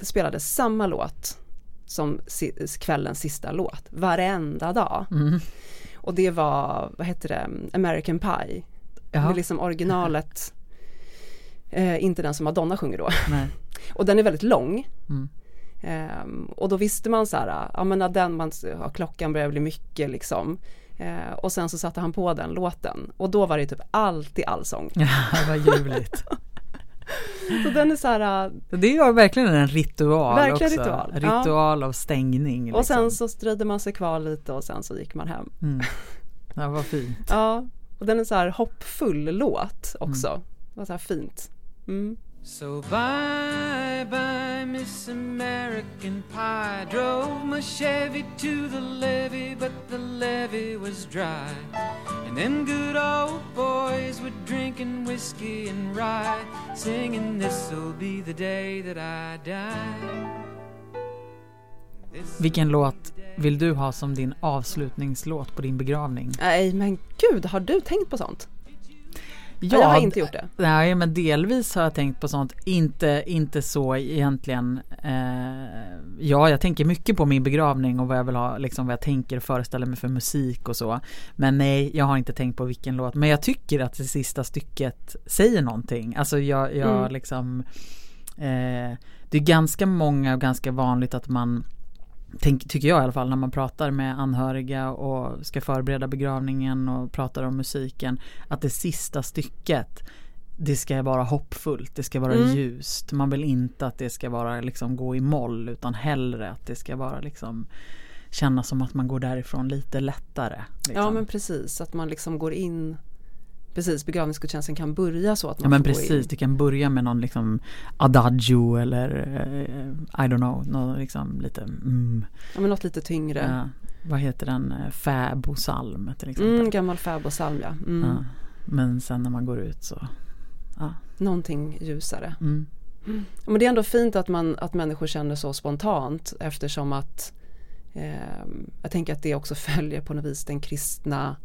spelade 0.00 0.40
samma 0.40 0.86
låt 0.86 1.38
som 1.86 2.20
si- 2.26 2.66
kvällens 2.80 3.20
sista 3.20 3.52
låt 3.52 3.84
varenda 3.90 4.72
dag. 4.72 5.06
Mm. 5.10 5.40
Och 5.94 6.14
det 6.14 6.30
var, 6.30 6.92
vad 6.98 7.06
heter 7.06 7.28
det, 7.28 7.48
American 7.72 8.18
Pie. 8.18 8.62
Det 9.10 9.18
Jaha. 9.18 9.30
är 9.30 9.34
liksom 9.34 9.60
originalet, 9.60 10.54
eh, 11.70 12.04
inte 12.04 12.22
den 12.22 12.34
som 12.34 12.44
Madonna 12.44 12.76
sjunger 12.76 12.98
då. 12.98 13.08
Nej. 13.30 13.46
Och 13.94 14.06
den 14.06 14.18
är 14.18 14.22
väldigt 14.22 14.42
lång. 14.42 14.88
Mm. 15.08 15.28
Ehm, 15.82 16.44
och 16.56 16.68
då 16.68 16.76
visste 16.76 17.10
man 17.10 17.26
så 17.26 17.36
här, 17.36 17.70
ja 17.74 17.84
men 17.84 17.98
när 17.98 18.08
den, 18.08 18.36
man, 18.36 18.50
ja, 18.62 18.88
klockan 18.88 19.32
börjar 19.32 19.48
bli 19.48 19.60
mycket 19.60 20.10
liksom. 20.10 20.58
Eh, 21.00 21.32
och 21.42 21.52
sen 21.52 21.68
så 21.68 21.78
satte 21.78 22.00
han 22.00 22.12
på 22.12 22.34
den 22.34 22.50
låten 22.50 23.12
och 23.16 23.30
då 23.30 23.46
var 23.46 23.58
det 23.58 23.66
typ 23.66 23.80
alltid 23.90 24.44
allsång. 24.46 24.90
Ja, 24.94 25.08
vad 25.48 25.58
ljuvligt. 25.58 26.24
Så 27.64 27.70
den 27.70 27.92
är 27.92 27.96
så 27.96 28.08
här. 28.08 28.44
äh, 28.46 28.52
Det 28.78 28.96
är 28.96 29.12
verkligen 29.12 29.54
en 29.54 29.66
ritual 29.68 30.34
Verkligen 30.36 30.80
också. 30.80 30.80
ritual, 30.80 31.12
En 31.14 31.22
ja. 31.22 31.40
Ritual 31.40 31.82
av 31.82 31.92
stängning. 31.92 32.64
Liksom. 32.64 32.78
Och 32.78 32.86
sen 32.86 33.10
så 33.10 33.28
strödde 33.28 33.64
man 33.64 33.80
sig 33.80 33.92
kvar 33.92 34.20
lite 34.20 34.52
och 34.52 34.64
sen 34.64 34.82
så 34.82 34.98
gick 34.98 35.14
man 35.14 35.28
hem. 35.28 35.50
Mm. 35.62 35.80
Ja, 36.54 36.68
vad 36.68 36.84
fint. 36.84 37.18
Ja, 37.28 37.66
och 37.98 38.06
den 38.06 38.20
är 38.20 38.24
så 38.24 38.34
här 38.34 38.48
hoppfull 38.48 39.24
låt 39.38 39.96
också. 40.00 40.40
Det 40.74 40.80
var 40.80 40.84
så 40.86 40.92
här 40.92 40.98
fint. 40.98 41.50
Mm. 41.88 42.16
So 42.42 42.80
bye 42.82 44.06
bye, 44.10 44.64
Miss 44.64 45.08
American 45.08 46.22
Pie. 46.32 46.86
Drove 46.90 47.44
my 47.44 47.60
Chevy 47.60 48.24
to 48.38 48.68
the 48.68 48.80
levee, 48.80 49.54
but 49.54 49.72
the 49.90 49.98
levee 49.98 50.76
was 50.76 51.06
dry. 51.06 51.50
And 52.26 52.36
them 52.36 52.64
good 52.64 52.96
old 52.96 53.42
boys 53.54 54.20
were 54.20 54.32
drinking 54.46 55.04
whiskey 55.04 55.68
and 55.68 55.96
rye, 55.96 56.44
singing, 56.76 57.38
This'll 57.38 57.92
be 57.92 58.22
the 58.22 58.34
day 58.34 58.82
that 58.82 58.96
I 58.98 59.38
die. 59.44 60.50
Vilken 62.40 62.68
låt 62.68 63.12
vill 63.36 63.58
du 63.58 63.72
ha 63.74 63.92
som 63.92 64.14
din 64.14 64.34
avslutningslåt 64.40 65.56
på 65.56 65.62
din 65.62 65.76
begravning? 65.78 66.32
Nej 66.40 66.74
men 66.74 66.98
gud, 67.18 67.46
har 67.46 67.60
du 67.60 67.80
tänkt 67.80 68.10
på 68.10 68.18
sånt? 68.18 68.48
Ja, 69.60 69.78
jag 69.78 69.88
har 69.88 70.00
inte 70.00 70.20
gjort 70.20 70.32
det. 70.32 70.48
Nej, 70.56 70.94
men 70.94 71.14
delvis 71.14 71.74
har 71.74 71.82
jag 71.82 71.94
tänkt 71.94 72.20
på 72.20 72.28
sånt. 72.28 72.52
Inte, 72.64 73.22
inte 73.26 73.62
så 73.62 73.96
egentligen. 73.96 74.80
Eh, 75.02 75.94
ja, 76.18 76.50
jag 76.50 76.60
tänker 76.60 76.84
mycket 76.84 77.16
på 77.16 77.26
min 77.26 77.42
begravning 77.42 78.00
och 78.00 78.08
vad 78.08 78.18
jag 78.18 78.24
vill 78.24 78.36
ha, 78.36 78.58
liksom 78.58 78.86
vad 78.86 78.92
jag 78.92 79.00
tänker 79.00 79.36
och 79.36 79.42
föreställer 79.42 79.86
mig 79.86 79.96
för 79.96 80.08
musik 80.08 80.68
och 80.68 80.76
så. 80.76 81.00
Men 81.36 81.58
nej, 81.58 81.90
jag 81.96 82.04
har 82.04 82.16
inte 82.16 82.32
tänkt 82.32 82.56
på 82.56 82.64
vilken 82.64 82.96
låt. 82.96 83.14
Men 83.14 83.28
jag 83.28 83.42
tycker 83.42 83.80
att 83.80 83.96
det 83.96 84.04
sista 84.04 84.44
stycket 84.44 85.16
säger 85.26 85.62
någonting. 85.62 86.16
Alltså 86.16 86.38
jag, 86.38 86.76
jag 86.76 86.98
Mm. 86.98 87.12
liksom 87.12 87.62
eh, 88.36 88.96
Det 89.28 89.38
är 89.38 89.44
ganska 89.44 89.86
många 89.86 90.34
och 90.34 90.40
ganska 90.40 90.72
vanligt 90.72 91.14
att 91.14 91.28
man 91.28 91.64
Tänk, 92.38 92.68
tycker 92.68 92.88
jag 92.88 93.00
i 93.00 93.02
alla 93.04 93.12
fall 93.12 93.28
när 93.28 93.36
man 93.36 93.50
pratar 93.50 93.90
med 93.90 94.20
anhöriga 94.20 94.90
och 94.90 95.46
ska 95.46 95.60
förbereda 95.60 96.08
begravningen 96.08 96.88
och 96.88 97.12
pratar 97.12 97.42
om 97.42 97.56
musiken 97.56 98.20
att 98.48 98.60
det 98.60 98.70
sista 98.70 99.22
stycket 99.22 100.02
det 100.56 100.76
ska 100.76 101.02
vara 101.02 101.22
hoppfullt, 101.22 101.94
det 101.94 102.02
ska 102.02 102.20
vara 102.20 102.34
Mm. 102.34 102.54
ljust. 102.56 103.12
Man 103.12 103.30
vill 103.30 103.44
inte 103.44 103.86
att 103.86 103.98
det 103.98 104.10
ska 104.10 104.30
vara 104.30 104.60
liksom 104.60 104.96
gå 104.96 105.16
i 105.16 105.20
moll 105.20 105.68
utan 105.68 105.94
hellre 105.94 106.50
att 106.50 106.66
det 106.66 106.76
ska 106.76 106.96
vara 106.96 107.20
liksom 107.20 107.66
kännas 108.30 108.68
som 108.68 108.82
att 108.82 108.94
man 108.94 109.08
går 109.08 109.20
därifrån 109.20 109.68
lite 109.68 110.00
lättare. 110.00 110.60
Liksom. 110.76 110.94
Ja 111.04 111.10
men 111.10 111.26
precis, 111.26 111.80
att 111.80 111.94
man 111.94 112.08
liksom 112.08 112.38
går 112.38 112.52
in 112.52 112.96
Precis, 113.74 114.06
begravningsgudstjänsten 114.06 114.74
kan 114.74 114.94
börja 114.94 115.36
så 115.36 115.50
att 115.50 115.60
man 115.60 115.64
Ja 115.64 115.68
men 115.68 115.82
precis, 115.82 116.26
det 116.26 116.36
kan 116.36 116.56
börja 116.56 116.90
med 116.90 117.04
någon 117.04 117.20
liksom 117.20 117.60
adagio 117.96 118.76
eller 118.76 119.08
eh, 119.36 120.24
I 120.24 120.28
don't 120.28 120.36
know, 120.36 120.66
någon 120.68 120.98
liksom 120.98 121.40
lite 121.40 121.62
mm, 121.62 122.24
Ja 122.54 122.60
men 122.60 122.70
något 122.70 122.84
lite 122.84 123.00
tyngre. 123.00 123.38
ja, 123.38 123.88
vad 124.10 124.20
heter 124.20 124.46
den, 124.46 124.72
Eh, 124.72 124.90
fäbodsalm 124.90 126.10
till 126.18 126.30
exempel. 126.30 126.54
Mm, 126.54 126.70
gammal 126.70 126.96
fäbodpsalm 126.96 127.60
ja. 127.62 127.74
Mm. 127.86 128.08
ja. 128.08 128.24
Men 128.64 129.00
sen 129.00 129.22
när 129.22 129.30
man 129.30 129.46
går 129.46 129.58
ut 129.58 129.84
så, 129.84 130.06
ja. 130.78 130.94
Någonting 131.18 131.78
ljusare. 131.80 132.34
Mm. 132.40 132.66
Men 133.46 133.58
det 133.58 133.64
är 133.64 133.68
ändå 133.68 133.82
fint 133.82 134.16
att, 134.16 134.28
man, 134.28 134.56
att 134.58 134.74
människor 134.74 135.06
känner 135.06 135.34
så 135.34 135.52
spontant 135.52 136.32
eftersom 136.40 136.92
att 136.92 137.32
eh, 137.92 138.14
jag 138.82 138.90
tänker 138.90 139.12
att 139.12 139.22
det 139.22 139.34
också 139.34 139.54
följer 139.54 140.00
på 140.00 140.14
något 140.14 140.24
vis 140.24 140.44
den 140.44 140.60
kristna 140.60 141.36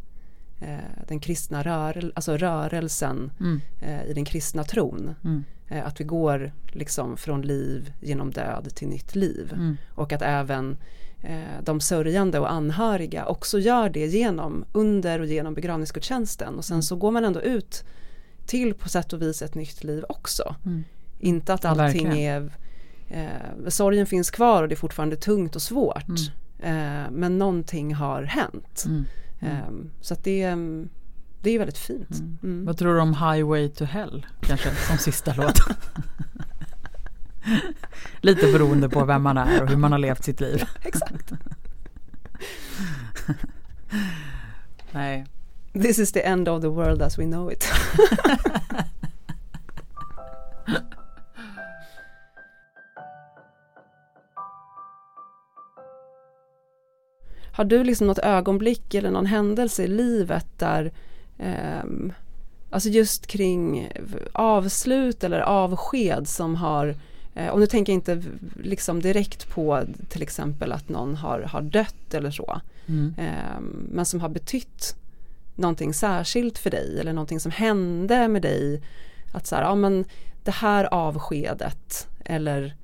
den 1.08 1.20
kristna 1.20 1.64
rörel, 1.64 2.12
alltså 2.16 2.38
rörelsen 2.38 3.32
Mm. 3.40 3.62
eh, 3.82 4.06
i 4.06 4.14
den 4.14 4.26
kristna 4.26 4.64
tron. 4.64 5.16
Mm. 5.24 5.44
Eh, 5.68 5.88
att 5.88 6.00
vi 6.00 6.04
går 6.04 6.52
liksom 6.68 7.18
från 7.18 7.42
liv 7.42 7.94
genom 8.02 8.32
död 8.32 8.76
till 8.76 8.88
nytt 8.88 9.16
liv. 9.16 9.52
Mm. 9.54 9.78
Och 9.96 10.14
att 10.14 10.22
även 10.22 10.78
eh, 11.22 11.64
de 11.64 11.80
sörjande 11.80 12.40
och 12.40 12.52
anhöriga 12.52 13.26
också 13.26 13.60
gör 13.60 13.90
det 13.90 14.06
genom, 14.06 14.66
under 14.74 15.20
och 15.20 15.26
genom 15.26 15.54
begravningsgudstjänsten. 15.54 16.56
Och 16.56 16.66
sen 16.66 16.84
så 16.84 16.96
går 16.96 17.12
man 17.12 17.25
ändå 17.25 17.42
ut 17.42 17.84
till 18.46 18.74
på 18.74 18.90
sätt 18.90 19.14
och 19.14 19.22
vis 19.22 19.42
ett 19.42 19.56
nytt 19.56 19.84
liv 19.84 20.03
också. 20.10 20.56
Mm. 20.66 20.84
Inte 21.20 21.53
att 21.53 21.66
allting 21.66 22.10
verkligen. 22.10 22.51
är, 23.10 23.27
eh, 23.64 23.70
sorgen 23.70 24.06
finns 24.06 24.32
kvar 24.32 24.64
och 24.64 24.70
det 24.70 24.74
är 24.75 24.77
fortfarande 24.77 25.16
tungt 25.16 25.56
och 25.56 25.62
svårt. 25.62 26.08
Mm. 26.08 27.03
Eh, 27.06 27.12
men 27.12 27.38
någonting 27.38 27.94
har 27.96 28.24
hänt. 28.24 28.86
Mm. 29.40 29.56
Eh, 29.56 29.92
så 30.02 30.14
att 30.14 30.24
det, 30.24 30.42
är- 30.42 30.88
det 31.42 31.50
är 31.50 31.60
väldigt 31.60 31.78
fint. 31.78 32.12
Mm. 32.20 32.38
Mm. 32.44 32.66
Vad 32.66 32.78
tror 32.78 32.94
du 32.96 33.02
om 33.02 33.14
Highway 33.14 33.70
to 33.70 33.84
Hell? 33.86 34.26
Kanske 34.42 34.76
som 34.76 34.98
sista 34.98 35.34
låt. 35.38 35.60
Lite 38.22 38.52
beroende 38.52 38.90
på 38.90 39.06
vem 39.06 39.22
man 39.24 39.38
är 39.38 39.64
och 39.64 39.70
hur 39.70 39.78
man 39.78 39.92
har 39.92 40.00
levt 40.00 40.24
sitt 40.24 40.40
liv. 40.40 40.64
Exakt. 40.84 41.32
Nej. 44.92 45.26
This 45.74 46.00
is 46.00 46.12
the 46.12 46.22
end 46.22 46.50
of 46.50 46.62
the 46.62 46.68
world 46.68 47.02
as 47.02 47.18
we 47.20 47.24
know 47.26 47.52
it. 47.52 47.66
Har 57.55 57.65
du 57.65 57.83
liksom 57.83 58.07
något 58.07 58.20
ögonblick 58.20 58.94
eller 58.94 59.11
någon 59.11 59.25
händelse 59.25 59.83
i 59.83 59.87
livet 59.87 60.48
där 60.57 60.91
ehm, 61.37 62.13
Alltså 62.70 62.89
just 62.89 63.27
kring 63.27 63.89
avslut 64.31 65.24
eller 65.24 65.39
avsked 65.39 66.27
som 66.27 66.55
har 66.55 66.96
eh, 67.35 67.48
Och 67.48 67.59
nu 67.59 67.68
tänker 67.68 67.94
jag 67.94 67.98
inte 67.98 68.24
liksom 68.63 69.01
direkt 69.01 69.50
på 69.50 69.83
till 70.09 70.22
exempel 70.22 70.72
att 70.72 70.89
någon 70.89 71.15
har, 71.15 71.41
har 71.41 71.61
dött 71.61 72.13
eller 72.13 72.31
så 72.31 72.61
Mm. 72.87 73.15
Ehm, 73.18 73.87
men 73.91 74.05
som 74.05 74.22
har 74.22 74.29
betytt 74.29 74.96
någonting 75.55 75.94
särskilt 75.94 76.57
för 76.57 76.70
dig 76.70 77.00
eller 77.00 77.13
någonting 77.13 77.39
som 77.39 77.51
hände 77.51 78.27
med 78.27 78.41
dig. 78.41 78.81
Att 79.33 79.48
så 79.48 79.55
här, 79.55 79.63
ja 79.63 79.75
men 79.75 80.05
det 80.44 80.51
här 80.51 80.94
avskedet 80.94 82.07
eller 82.25 82.75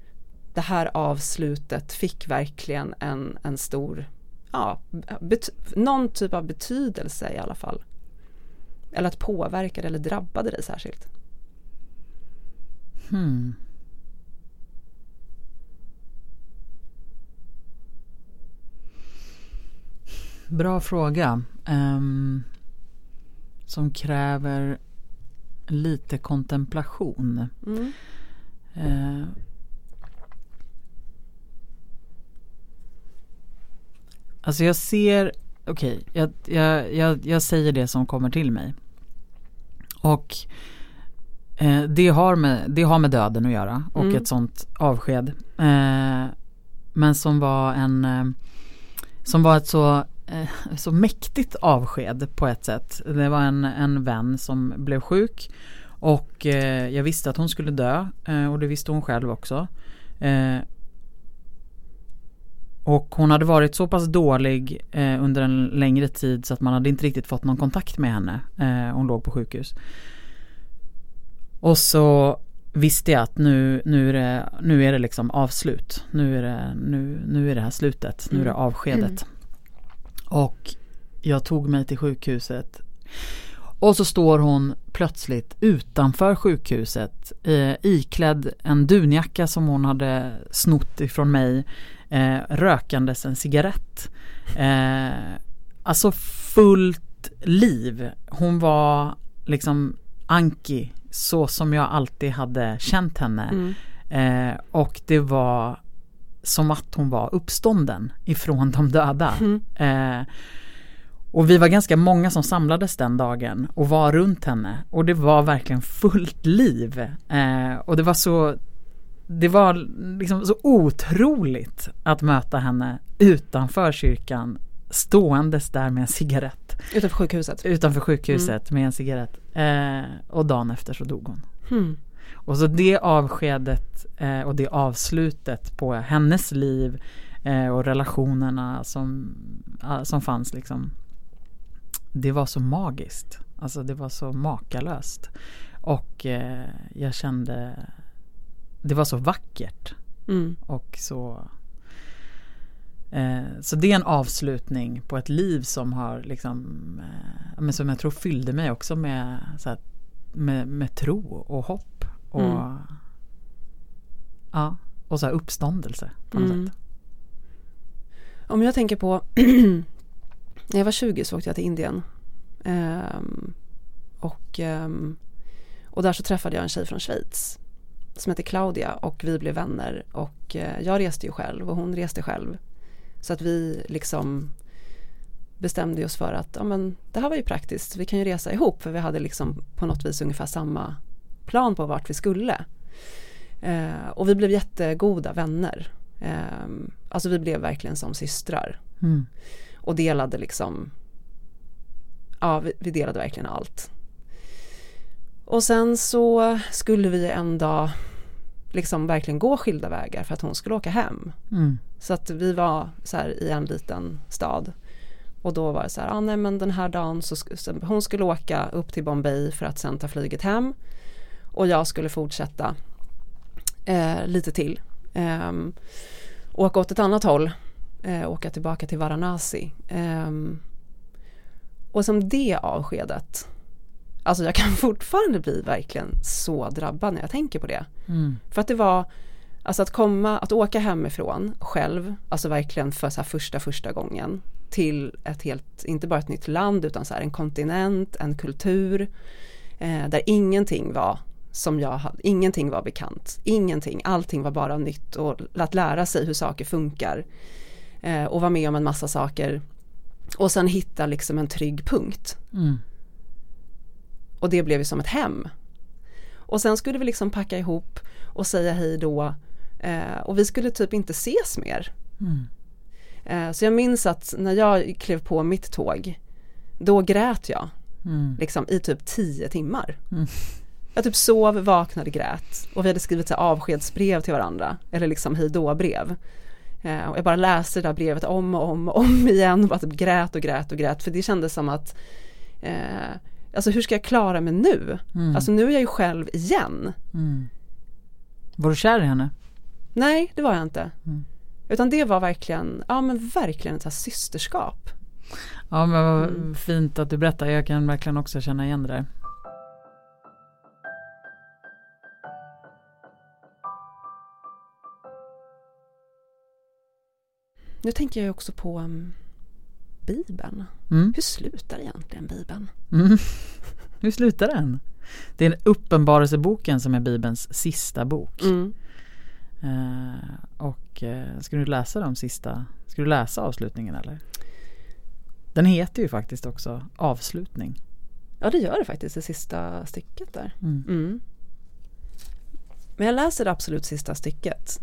det 0.53 0.61
här 0.61 0.91
avslutet 0.93 1.93
fick 1.93 2.27
verkligen 2.27 2.93
en, 2.99 3.37
en 3.43 3.57
stor, 3.57 4.05
ja, 4.51 4.81
någon 5.75 6.09
typ 6.09 6.33
av 6.33 6.45
betydelse 6.45 7.33
i 7.33 7.37
alla 7.37 7.55
fall. 7.55 7.83
Eller 8.91 9.07
att 9.07 9.19
påverka 9.19 9.81
eller 9.81 9.99
drabbade 9.99 10.49
dig 10.49 10.63
särskilt. 10.63 11.07
Hmm. 13.09 13.55
Bra 20.47 20.79
fråga. 20.79 21.41
Ehm, 21.65 22.43
som 23.65 23.91
kräver 23.91 24.77
lite 25.67 26.17
kontemplation. 26.17 27.49
Mm. 27.65 27.91
Eh, 28.73 29.27
alltså 34.41 34.63
jag 34.63 34.75
ser, 34.75 35.31
okej, 35.65 36.03
jag, 36.13 36.31
jag, 36.45 36.93
jag, 36.93 37.25
jag 37.25 37.41
säger 37.41 37.71
det 37.71 37.87
som 37.87 38.05
kommer 38.05 38.29
till 38.29 38.51
mig. 38.51 38.73
Och 40.01 40.35
eh, 41.57 41.81
det, 41.83 42.07
har 42.09 42.35
med, 42.35 42.65
det 42.67 42.83
har 42.83 42.99
med 42.99 43.11
döden 43.11 43.45
att 43.45 43.51
göra 43.51 43.83
och 43.93 44.03
Mm. 44.03 44.15
ett 44.15 44.27
sånt 44.27 44.67
avsked. 44.79 45.29
Eh, 45.57 46.25
men 46.93 47.15
som 47.15 47.39
var 47.39 47.73
en, 47.73 48.05
eh, 48.05 48.25
som 49.23 49.43
var 49.43 49.57
ett 49.57 49.67
så, 49.67 49.97
eh, 50.27 50.49
så 50.77 50.91
mäktigt 50.91 51.55
avsked 51.55 52.35
på 52.35 52.47
ett 52.47 52.65
sätt. 52.65 53.01
Det 53.05 53.29
var 53.29 53.41
en, 53.41 53.63
en 53.63 54.03
vän 54.03 54.37
som 54.37 54.73
blev 54.77 55.01
sjuk 55.01 55.51
och 55.83 56.45
eh, 56.45 56.89
jag 56.89 57.03
visste 57.03 57.29
att 57.29 57.37
hon 57.37 57.49
skulle 57.49 57.71
dö 57.71 58.07
eh, 58.25 58.51
och 58.51 58.59
det 58.59 58.67
visste 58.67 58.91
hon 58.91 59.01
själv 59.01 59.29
också. 59.31 59.67
Och 62.83 63.15
hon 63.15 63.31
hade 63.31 63.45
varit 63.45 63.75
så 63.75 63.87
pass 63.87 64.07
dålig 64.07 64.81
eh, 64.91 65.23
under 65.23 65.41
en 65.41 65.65
längre 65.65 66.07
tid 66.07 66.45
så 66.45 66.53
att 66.53 66.61
man 66.61 66.73
hade 66.73 66.89
inte 66.89 67.05
riktigt 67.05 67.27
fått 67.27 67.43
någon 67.43 67.57
kontakt 67.57 67.97
med 67.97 68.13
henne. 68.13 68.39
Eh, 68.57 68.95
hon 68.95 69.07
låg 69.07 69.23
på 69.23 69.31
sjukhus. 69.31 69.75
Och 71.59 71.77
så 71.77 72.39
visste 72.73 73.11
jag 73.11 73.21
att 73.21 73.37
nu, 73.37 73.81
nu, 73.85 74.09
är, 74.09 74.13
det, 74.13 74.49
nu 74.61 74.83
är 74.85 74.91
det 74.91 74.99
liksom 74.99 75.31
avslut. 75.31 76.05
Nu 76.11 76.37
är 76.37 76.41
det, 76.41 76.73
nu, 76.75 77.21
nu 77.27 77.51
är 77.51 77.55
det 77.55 77.61
här 77.61 77.69
slutet. 77.69 78.27
Nu 78.31 78.39
är 78.39 78.43
det 78.45 78.49
Mm. 78.49 78.61
avskedet. 78.61 79.25
Och 80.25 80.75
jag 81.21 81.43
tog 81.45 81.69
mig 81.69 81.85
till 81.85 81.97
sjukhuset. 81.97 82.81
Och 83.79 83.95
så 83.97 84.05
står 84.05 84.39
hon 84.39 84.73
plötsligt 84.91 85.55
utanför 85.59 86.35
sjukhuset 86.35 87.31
eh, 87.43 87.73
iklädd 87.81 88.53
en 88.63 88.87
dunjacka 88.87 89.47
som 89.47 89.67
hon 89.67 89.85
hade 89.85 90.31
snott 90.51 91.01
ifrån 91.01 91.31
mig. 91.31 91.63
Eh, 92.11 92.39
rökandes 92.49 93.25
en 93.25 93.35
cigarett. 93.35 94.11
Eh, 94.57 95.11
alltså 95.83 96.11
fullt 96.53 97.31
liv. 97.41 98.09
Hon 98.29 98.59
var 98.59 99.15
liksom 99.45 99.97
Anki 100.25 100.93
så 101.11 101.47
som 101.47 101.73
jag 101.73 101.89
alltid 101.91 102.31
hade 102.31 102.77
känt 102.79 103.17
henne. 103.17 103.49
Mm. 103.51 103.73
Eh, 104.09 104.59
och 104.71 105.01
det 105.05 105.19
var 105.19 105.79
som 106.43 106.71
att 106.71 106.95
hon 106.95 107.09
var 107.09 107.35
uppstånden 107.35 108.11
ifrån 108.25 108.71
de 108.71 108.89
döda. 108.89 109.33
Mm. 109.39 109.61
Eh, 109.75 110.27
och 111.31 111.49
vi 111.49 111.57
var 111.57 111.67
ganska 111.67 111.97
många 111.97 112.31
som 112.31 112.43
samlades 112.43 112.97
den 112.97 113.17
dagen 113.17 113.67
och 113.73 113.89
var 113.89 114.11
runt 114.11 114.45
henne. 114.45 114.77
Och 114.89 115.05
det 115.05 115.13
var 115.13 115.43
verkligen 115.43 115.81
fullt 115.81 116.45
liv. 116.45 116.99
Eh, 117.29 117.75
och 117.85 117.97
det 117.97 118.03
var 118.03 118.13
så 118.13 118.55
det 119.39 119.47
var 119.47 119.73
liksom 120.19 120.45
så 120.45 120.55
otroligt 120.63 121.89
att 122.03 122.21
möta 122.21 122.57
henne 122.57 122.99
utanför 123.19 123.91
kyrkan 123.91 124.57
ståendes 124.89 125.69
där 125.69 125.89
med 125.89 126.01
en 126.01 126.07
cigarett. 126.07 126.81
Utanför 126.95 127.15
sjukhuset. 127.17 127.65
Utanför 127.65 127.99
sjukhuset 127.99 128.71
med 128.71 128.85
en 128.85 128.91
cigarett. 128.91 129.37
Eh, 129.53 130.01
och 130.29 130.45
dagen 130.45 130.71
efter 130.71 130.93
så 130.93 131.03
dog 131.03 131.27
hon. 131.27 131.41
Mm. 131.71 131.97
Och 132.33 132.57
så 132.57 132.67
det 132.67 132.97
avskedet 132.97 134.05
eh, 134.17 134.41
och 134.41 134.55
det 134.55 134.67
avslutet 134.67 135.77
på 135.77 135.93
hennes 135.93 136.51
liv 136.51 137.01
eh, 137.43 137.67
och 137.67 137.85
relationerna 137.85 138.83
som, 138.83 139.35
som 140.03 140.21
fanns 140.21 140.53
liksom. 140.53 140.91
Det 142.11 142.31
var 142.31 142.45
så 142.45 142.59
magiskt. 142.59 143.39
Alltså 143.59 143.83
det 143.83 143.93
var 143.93 144.09
så 144.09 144.31
makalöst. 144.31 145.29
Och 145.81 146.25
eh, 146.25 146.65
jag 146.93 147.13
kände 147.13 147.75
det 148.81 148.95
var 148.95 149.05
så 149.05 149.17
vackert 149.17 149.93
Mm. 150.27 150.55
och 150.61 150.97
så 150.99 151.47
eh, 153.11 153.41
så 153.61 153.75
det 153.75 153.91
är 153.91 153.95
en 153.95 154.03
avslutning 154.03 155.01
på 155.07 155.17
ett 155.17 155.29
liv 155.29 155.61
som 155.61 155.93
har 155.93 156.21
liksom 156.23 156.65
eh, 157.03 157.61
men 157.61 157.73
som 157.73 157.89
jag 157.89 157.99
tror 157.99 158.11
fyllde 158.11 158.53
mig 158.53 158.71
också 158.71 158.95
med, 158.95 159.39
så 159.59 159.69
här, 159.69 159.77
med, 160.33 160.67
med 160.67 160.95
tro 160.95 161.35
och 161.35 161.65
hopp 161.65 162.05
och 162.29 162.41
Mm. 162.41 162.77
ja, 164.51 164.77
och 165.07 165.19
så 165.19 165.25
här 165.25 165.33
uppståndelse 165.33 166.11
på 166.29 166.39
något 166.39 166.51
Mm. 166.51 166.67
sätt. 166.67 166.77
Om 168.47 168.61
jag 168.61 168.73
tänker 168.75 168.95
på 168.95 169.21
när 170.67 170.77
jag 170.79 170.85
var 170.85 170.91
20 170.91 171.25
så 171.25 171.37
åkte 171.37 171.49
jag 171.49 171.55
till 171.55 171.63
Indien. 171.65 172.01
Ehm, 172.63 173.53
och, 174.19 174.59
ehm, 174.59 175.17
och 175.89 176.03
där 176.03 176.13
så 176.13 176.23
träffade 176.23 176.55
jag 176.55 176.63
en 176.63 176.69
tjej 176.69 176.85
från 176.85 176.99
Schweiz 176.99 177.59
som 178.21 178.31
heter 178.31 178.43
Claudia 178.43 178.93
och 178.93 179.23
vi 179.23 179.39
blev 179.39 179.55
vänner 179.55 180.03
och 180.11 180.55
eh, 180.55 180.81
jag 180.81 180.99
reste 180.99 181.25
ju 181.25 181.31
själv 181.31 181.69
och 181.69 181.75
hon 181.75 181.95
reste 181.95 182.21
själv. 182.21 182.57
Så 183.21 183.33
att 183.33 183.41
vi 183.41 183.85
liksom 183.89 184.53
bestämde 185.57 186.05
oss 186.05 186.15
för 186.15 186.33
att 186.33 186.55
ja, 186.55 186.63
men, 186.63 186.95
det 187.11 187.19
här 187.19 187.29
var 187.29 187.35
ju 187.35 187.43
praktiskt, 187.43 187.95
vi 187.95 188.05
kan 188.05 188.19
ju 188.19 188.25
resa 188.25 188.53
ihop 188.53 188.83
för 188.83 188.91
vi 188.91 188.99
hade 188.99 189.19
liksom 189.19 189.63
på 189.75 189.85
något 189.85 190.05
vis 190.05 190.21
ungefär 190.21 190.45
samma 190.45 190.95
plan 191.45 191.75
på 191.75 191.85
vart 191.85 192.09
vi 192.09 192.13
skulle. 192.13 192.65
Eh, 193.61 194.09
och 194.15 194.29
vi 194.29 194.35
blev 194.35 194.51
jättegoda 194.51 195.33
vänner. 195.33 195.91
Eh, 196.19 196.67
alltså 197.09 197.29
vi 197.29 197.39
blev 197.39 197.61
verkligen 197.61 197.95
som 197.95 198.13
systrar 198.13 198.79
Mm. 199.03 199.25
och 199.75 199.95
delade 199.95 200.37
liksom 200.37 200.91
ja 202.39 202.59
vi, 202.59 202.73
vi 202.79 202.91
delade 202.91 203.19
verkligen 203.19 203.45
allt 203.45 203.91
och 205.45 205.63
sen 205.63 205.97
så 205.97 206.59
skulle 206.71 207.09
vi 207.09 207.27
en 207.27 207.57
dag 207.57 207.89
liksom 208.71 209.07
verkligen 209.07 209.39
gå 209.39 209.57
skilda 209.57 209.89
vägar 209.89 210.23
för 210.23 210.33
att 210.33 210.41
hon 210.41 210.55
skulle 210.55 210.75
åka 210.75 210.89
hem. 210.89 211.31
Mm. 211.51 211.79
så 211.99 212.13
att 212.13 212.29
vi 212.29 212.53
var 212.53 212.89
så 213.03 213.17
här 213.17 213.43
i 213.43 213.49
en 213.49 213.65
liten 213.65 214.19
stad. 214.29 214.71
Och 215.41 215.53
då 215.53 215.71
var 215.71 215.83
det 215.83 215.89
så 215.89 216.01
här, 216.01 216.09
ah, 216.09 216.19
nej 216.19 216.37
men 216.37 216.57
den 216.57 216.71
här 216.71 216.89
dagen 216.89 217.21
så, 217.21 217.35
hon 217.81 218.01
skulle 218.01 218.23
åka 218.23 218.69
upp 218.71 218.93
till 218.93 219.03
Bombay 219.03 219.51
för 219.51 219.65
att 219.65 219.79
sen 219.79 219.97
ta 219.97 220.07
flyget 220.07 220.41
hem. 220.41 220.73
Och 221.51 221.67
jag 221.67 221.87
skulle 221.87 222.09
fortsätta 222.09 222.75
eh, 223.85 224.25
lite 224.25 224.51
till. 224.51 224.79
Ehm, 225.13 225.73
åka 226.53 226.79
åt 226.79 226.91
ett 226.91 226.99
annat 226.99 227.23
håll 227.23 227.51
eh, 228.03 228.31
åka 228.31 228.49
tillbaka 228.49 228.87
till 228.87 228.97
Varanasi. 228.97 229.71
Ehm, 229.87 230.59
och 231.91 232.05
som 232.05 232.29
det 232.29 232.55
avskedet 232.55 233.47
alltså 234.23 234.43
jag 234.43 234.55
kan 234.55 234.71
fortfarande 234.75 235.39
bli 235.39 235.61
verkligen 235.61 236.15
så 236.23 236.69
drabbad 236.69 237.13
när 237.13 237.21
jag 237.21 237.29
tänker 237.29 237.59
på 237.59 237.67
det 237.67 237.85
Mm. 238.07 238.37
för 238.51 238.61
att 238.61 238.67
det 238.67 238.75
var 238.75 239.05
Alltså 239.63 239.81
att 239.81 239.91
komma, 239.91 240.37
att 240.37 240.51
åka 240.51 240.79
hemifrån 240.79 241.55
själv, 241.59 242.15
alltså 242.29 242.49
verkligen 242.49 242.91
för 242.91 243.09
så 243.09 243.23
första 243.23 243.59
första 243.59 243.91
gången 243.91 244.41
till 244.69 245.15
ett 245.23 245.43
helt, 245.43 245.83
inte 245.83 246.07
bara 246.07 246.19
ett 246.19 246.29
nytt 246.29 246.47
land 246.47 246.85
utan 246.85 247.05
så 247.05 247.13
här 247.13 247.21
en 247.21 247.31
kontinent, 247.31 248.15
en 248.15 248.37
kultur 248.37 249.09
eh, 249.79 250.07
där 250.09 250.21
ingenting 250.25 250.93
var 250.93 251.19
som 251.51 251.79
jag 251.79 251.91
hade, 251.91 252.27
ingenting 252.27 252.69
var 252.69 252.81
bekant, 252.81 253.39
ingenting, 253.43 254.01
allting 254.03 254.41
var 254.41 254.51
bara 254.51 254.77
nytt 254.77 255.15
och 255.15 255.41
att 255.55 255.73
lära 255.73 256.05
sig 256.05 256.25
hur 256.25 256.33
saker 256.33 256.65
funkar 256.65 257.25
eh, 258.01 258.25
och 258.25 258.41
vara 258.41 258.49
med 258.49 258.69
om 258.69 258.75
en 258.75 258.83
massa 258.83 259.07
saker 259.07 259.61
och 260.37 260.51
sen 260.51 260.67
hitta 260.67 261.05
liksom 261.05 261.37
en 261.37 261.47
trygg 261.47 261.85
punkt 261.85 262.37
Mm. 262.53 262.77
Och 264.41 264.49
det 264.49 264.63
blev 264.63 264.79
ju 264.79 264.85
som 264.85 264.99
ett 264.99 265.07
hem. 265.07 265.47
Och 266.35 266.61
sen 266.61 266.77
skulle 266.77 266.99
vi 266.99 267.05
liksom 267.05 267.29
packa 267.29 267.57
ihop 267.57 267.99
och 268.25 268.47
säga 268.47 268.73
hej 268.73 268.97
då 268.97 269.33
eh, 269.79 270.17
och 270.23 270.37
vi 270.37 270.45
skulle 270.45 270.71
typ 270.71 270.93
inte 270.93 271.11
ses 271.11 271.57
mer. 271.57 271.91
Mm. 272.21 272.47
Eh, 273.25 273.51
så 273.51 273.65
jag 273.65 273.73
minns 273.73 274.05
att 274.05 274.33
när 274.37 274.53
jag 274.53 274.95
klev 274.99 275.19
på 275.19 275.43
mitt 275.43 275.71
tåg 275.71 276.19
då 276.79 277.01
grät 277.01 277.49
jag 277.49 277.69
Mm. 278.05 278.37
liksom 278.39 278.65
i 278.69 278.79
typ 278.79 279.05
tio 279.05 279.49
timmar. 279.49 279.97
Mm. 280.11 280.27
Jag 280.93 281.03
typ 281.03 281.15
sov, 281.15 281.55
vaknade, 281.55 282.09
grät 282.09 282.67
och 282.75 282.85
vi 282.85 282.89
hade 282.89 282.99
skrivit 282.99 283.27
så 283.27 283.33
avskedsbrev 283.35 284.21
till 284.21 284.33
varandra 284.33 284.77
eller 284.91 285.07
liksom 285.07 285.35
hej 285.35 285.49
då 285.49 285.75
brev. 285.75 286.15
Eh, 286.81 287.09
och 287.09 287.17
jag 287.17 287.23
bara 287.23 287.35
läste 287.35 287.81
det 287.81 287.87
där 287.87 287.93
brevet 287.93 288.23
om 288.23 288.55
och 288.55 288.69
om 288.69 288.87
och 288.89 288.97
om 288.97 289.27
igen 289.27 289.63
och 289.63 289.69
bara 289.69 289.79
typ 289.79 289.93
grät 289.93 290.35
och 290.35 290.41
grät 290.41 290.71
och 290.71 290.77
grät 290.77 291.03
för 291.03 291.11
det 291.11 291.21
kändes 291.21 291.53
som 291.53 291.69
att 291.69 291.95
eh, 292.61 293.15
Alltså 293.55 293.71
hur 293.71 293.81
ska 293.81 293.95
jag 293.95 294.03
klara 294.03 294.41
mig 294.41 294.53
nu? 294.53 294.99
Mm. 295.15 295.35
Alltså 295.35 295.51
nu 295.51 295.67
är 295.67 295.71
jag 295.71 295.81
ju 295.81 295.87
själv 295.87 296.29
igen. 296.33 296.93
Mm. 297.13 297.49
Var 298.55 298.69
du 298.69 298.75
kär 298.75 298.99
i 298.99 299.05
henne? 299.05 299.29
Nej, 299.93 300.31
det 300.35 300.41
var 300.41 300.53
jag 300.53 300.61
inte. 300.61 300.91
Mm. 301.05 301.25
Utan 301.69 301.89
det 301.89 302.03
var 302.05 302.19
verkligen, 302.19 302.83
ja 302.87 303.01
men 303.01 303.27
verkligen 303.35 303.77
ett 303.77 303.83
här 303.83 303.91
systerskap. 303.91 304.89
Ja 305.69 305.85
men 305.85 306.03
vad 306.03 306.23
Mm. 306.29 306.55
fint 306.55 306.99
att 306.99 307.09
du 307.09 307.17
berättar. 307.17 307.45
Jag 307.45 307.67
kan 307.67 307.87
verkligen 307.87 308.17
också 308.17 308.41
känna 308.41 308.65
igen 308.65 308.83
det 308.83 308.89
där. 308.89 309.05
Nu 317.83 317.91
tänker 317.91 318.21
jag 318.23 318.31
också 318.31 318.51
på 318.51 318.79
um, 318.79 319.13
Bibeln. 320.05 320.63
Mm. 320.91 321.13
Hur 321.15 321.21
slutar 321.21 321.79
egentligen 321.79 322.27
Bibeln? 322.27 322.69
Mm. 322.91 323.17
Hur 323.99 324.11
slutar 324.11 324.47
den? 324.47 324.79
Det 325.37 325.45
är 325.45 325.57
Uppenbarelseboken 325.63 326.79
som 326.79 326.95
är 326.95 326.99
Bibelns 326.99 327.53
sista 327.53 328.05
bok. 328.05 328.41
Mm. 328.41 328.73
Eh, 329.61 330.35
och 330.57 331.03
eh, 331.03 331.39
ska 331.39 331.57
du 331.57 331.65
läsa 331.65 331.99
de 331.99 332.15
sista? 332.15 332.65
Ska 332.87 333.01
du 333.01 333.07
läsa 333.07 333.41
avslutningen 333.41 333.95
eller? 333.95 334.19
Den 335.53 335.65
heter 335.65 336.01
ju 336.01 336.07
faktiskt 336.07 336.45
också 336.45 336.87
avslutning. 336.95 337.81
Ja 338.39 338.49
det 338.49 338.57
gör 338.57 338.79
det 338.79 338.85
faktiskt, 338.85 339.15
det 339.15 339.21
sista 339.21 339.85
stycket 339.85 340.33
där. 340.33 340.55
Mm. 340.61 340.83
Mm. 340.87 341.19
Men 342.97 343.07
jag 343.07 343.15
läser 343.15 343.45
det 343.45 343.51
absolut 343.51 343.85
sista 343.85 344.15
stycket. 344.15 344.79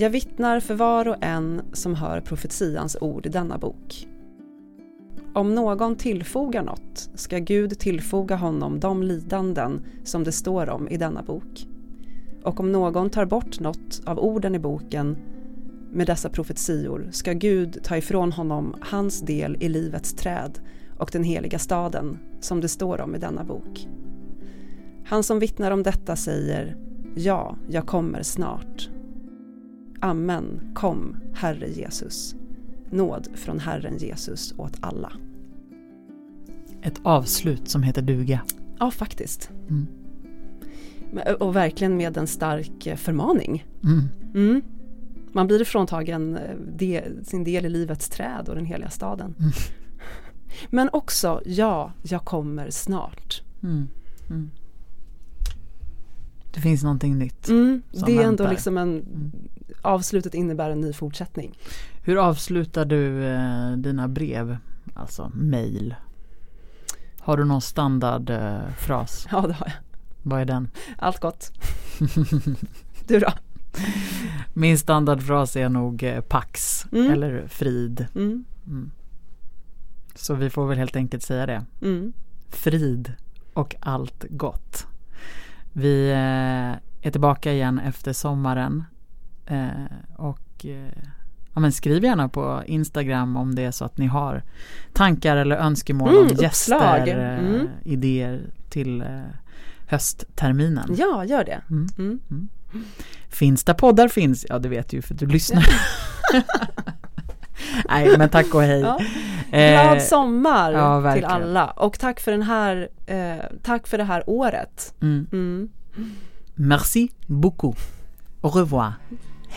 Jag 0.00 0.10
vittnar 0.10 0.60
för 0.60 0.74
var 0.74 1.08
och 1.08 1.16
en 1.20 1.62
som 1.72 1.94
hör 1.94 2.20
profetians 2.20 2.96
ord 3.00 3.26
i 3.26 3.28
denna 3.28 3.58
bok. 3.58 4.08
Om 5.34 5.54
någon 5.54 5.96
tillfogar 5.96 6.62
något 6.62 7.10
ska 7.14 7.38
Gud 7.38 7.78
tillfoga 7.78 8.36
honom 8.36 8.80
de 8.80 9.02
lidanden 9.02 9.80
som 10.04 10.24
det 10.24 10.32
står 10.32 10.70
om 10.70 10.88
i 10.88 10.96
denna 10.96 11.22
bok. 11.22 11.66
Och 12.42 12.60
om 12.60 12.72
någon 12.72 13.10
tar 13.10 13.24
bort 13.24 13.60
något 13.60 14.02
av 14.06 14.18
orden 14.18 14.54
i 14.54 14.58
boken 14.58 15.16
med 15.92 16.06
dessa 16.06 16.28
profetior 16.28 17.08
ska 17.10 17.32
Gud 17.32 17.78
ta 17.82 17.96
ifrån 17.96 18.32
honom 18.32 18.74
hans 18.80 19.20
del 19.20 19.56
i 19.60 19.68
livets 19.68 20.12
träd 20.12 20.60
och 20.98 21.10
den 21.12 21.24
heliga 21.24 21.58
staden 21.58 22.18
som 22.40 22.60
det 22.60 22.68
står 22.68 23.00
om 23.00 23.14
i 23.14 23.18
denna 23.18 23.44
bok. 23.44 23.88
Han 25.04 25.22
som 25.22 25.38
vittnar 25.38 25.70
om 25.70 25.82
detta 25.82 26.16
säger 26.16 26.76
Ja, 27.14 27.56
jag 27.68 27.86
kommer 27.86 28.22
snart. 28.22 28.90
Amen, 30.00 30.60
kom, 30.74 31.16
Herre 31.34 31.68
Jesus. 31.68 32.34
Nåd 32.90 33.28
från 33.34 33.58
Herren 33.58 33.98
Jesus 33.98 34.54
åt 34.56 34.76
alla. 34.80 35.12
Ett 36.82 37.00
avslut 37.02 37.68
som 37.68 37.82
heter 37.82 38.02
duga. 38.02 38.40
Ja, 38.78 38.90
faktiskt. 38.90 39.50
Mm. 39.68 39.86
Och 41.40 41.56
verkligen 41.56 41.96
med 41.96 42.16
en 42.16 42.26
stark 42.26 42.86
eh, 42.86 42.96
förmaning. 42.96 43.66
Mm. 43.84 44.08
Mm. 44.34 44.62
Man 45.32 45.46
blir 45.46 45.64
fråntagen 45.64 46.36
eh, 46.80 47.02
sin 47.22 47.44
del 47.44 47.66
i 47.66 47.68
livets 47.68 48.08
träd 48.08 48.48
och 48.48 48.54
den 48.54 48.66
heliga 48.66 48.90
staden. 48.90 49.34
Mm. 49.38 49.50
Men 50.70 50.88
också, 50.92 51.42
ja, 51.44 51.92
jag 52.02 52.24
kommer 52.24 52.70
snart. 52.70 53.42
Mm. 53.62 53.88
Mm. 54.30 54.50
Det 56.54 56.60
finns 56.60 56.82
någonting 56.82 57.18
nytt. 57.18 57.46
Det 57.46 57.52
är 57.52 58.06
ändå 58.08 58.18
väntar. 58.18 58.50
liksom 58.50 58.76
en. 58.76 59.04
Avslutet 59.82 60.34
innebär 60.34 60.70
en 60.70 60.80
ny 60.80 60.92
fortsättning. 60.92 61.58
Hur 62.02 62.16
avslutar 62.18 62.84
du 62.84 63.24
eh, 63.26 63.70
dina 63.72 64.08
brev? 64.08 64.56
Alltså 64.94 65.30
mail. 65.34 65.94
Har 67.20 67.36
du 67.36 67.44
någon 67.44 67.60
standardfras? 67.60 69.26
Eh? 69.26 69.32
Ja, 69.42 69.46
det 69.46 69.52
har 69.52 69.66
jag. 69.66 69.74
Vad 70.22 70.40
är 70.40 70.44
den? 70.44 70.70
Allt 70.98 71.20
gott. 71.20 71.52
Du 73.08 73.18
då? 73.18 73.28
Min 74.54 74.78
standardfras 74.78 75.56
är 75.56 75.68
nog 75.68 76.02
eh, 76.02 76.20
Pax 76.20 76.84
Mm. 76.92 77.12
eller 77.12 77.46
Frid. 77.48 78.06
Mm, 78.14 78.44
Mm. 78.66 78.90
Så 80.14 80.34
vi 80.34 80.50
får 80.50 80.66
väl 80.66 80.78
helt 80.78 80.96
enkelt 80.96 81.22
säga 81.22 81.46
det. 81.46 81.64
mm. 81.82 82.12
Frid 82.48 83.12
och 83.54 83.76
allt 83.80 84.24
gott. 84.30 84.86
Vi 85.72 86.10
eh, 86.10 87.06
är 87.06 87.10
tillbaka 87.10 87.52
igen 87.52 87.78
efter 87.78 88.12
sommaren. 88.12 88.84
Eh, 89.48 89.68
och 90.16 90.64
eh, 90.66 90.92
ja, 91.54 91.60
men 91.60 91.72
skriv 91.72 92.04
gärna 92.04 92.28
på 92.28 92.62
Instagram 92.66 93.36
om 93.36 93.54
det 93.54 93.62
är 93.62 93.70
så 93.70 93.84
att 93.84 93.98
ni 93.98 94.06
har 94.06 94.42
tankar 94.92 95.36
eller 95.36 95.56
önskemål 95.56 96.08
Mm, 96.08 96.22
om 96.22 96.28
gäster, 96.28 97.06
eh, 97.08 97.38
Mm. 97.38 97.68
idéer 97.84 98.40
till 98.68 99.04
höstterminen. 99.86 100.94
Ja, 100.98 101.24
gör 101.24 101.44
det. 101.44 101.60
Mm. 101.70 101.88
Mm. 101.98 102.48
Finns 103.28 103.64
där 103.64 103.74
poddar 103.74 104.08
finns? 104.08 104.46
Ja, 104.48 104.58
det 104.58 104.68
vet 104.68 104.88
du 104.88 104.96
ju 104.96 105.02
för 105.02 105.14
att 105.14 105.20
du 105.20 105.26
lyssnar. 105.26 105.64
Nej, 107.88 108.18
men 108.18 108.28
tack 108.28 108.54
och 108.54 108.62
hej. 108.62 108.80
Ja. 108.80 108.98
Glad 109.50 110.02
sommar 110.02 110.72
ja, 110.72 111.14
till 111.14 111.24
alla 111.24 111.66
och 111.70 111.98
tack 111.98 112.20
för 112.20 112.30
den 112.32 112.42
här, 112.42 112.88
eh, 113.06 113.44
tack 113.62 113.86
för 113.86 113.98
det 113.98 114.04
här 114.04 114.22
året. 114.26 114.94
mm. 115.00 115.26
Mm. 115.32 115.68
Merci 116.54 117.10
beaucoup. 117.26 117.78
Au 118.40 118.50
revoir. 118.50 118.92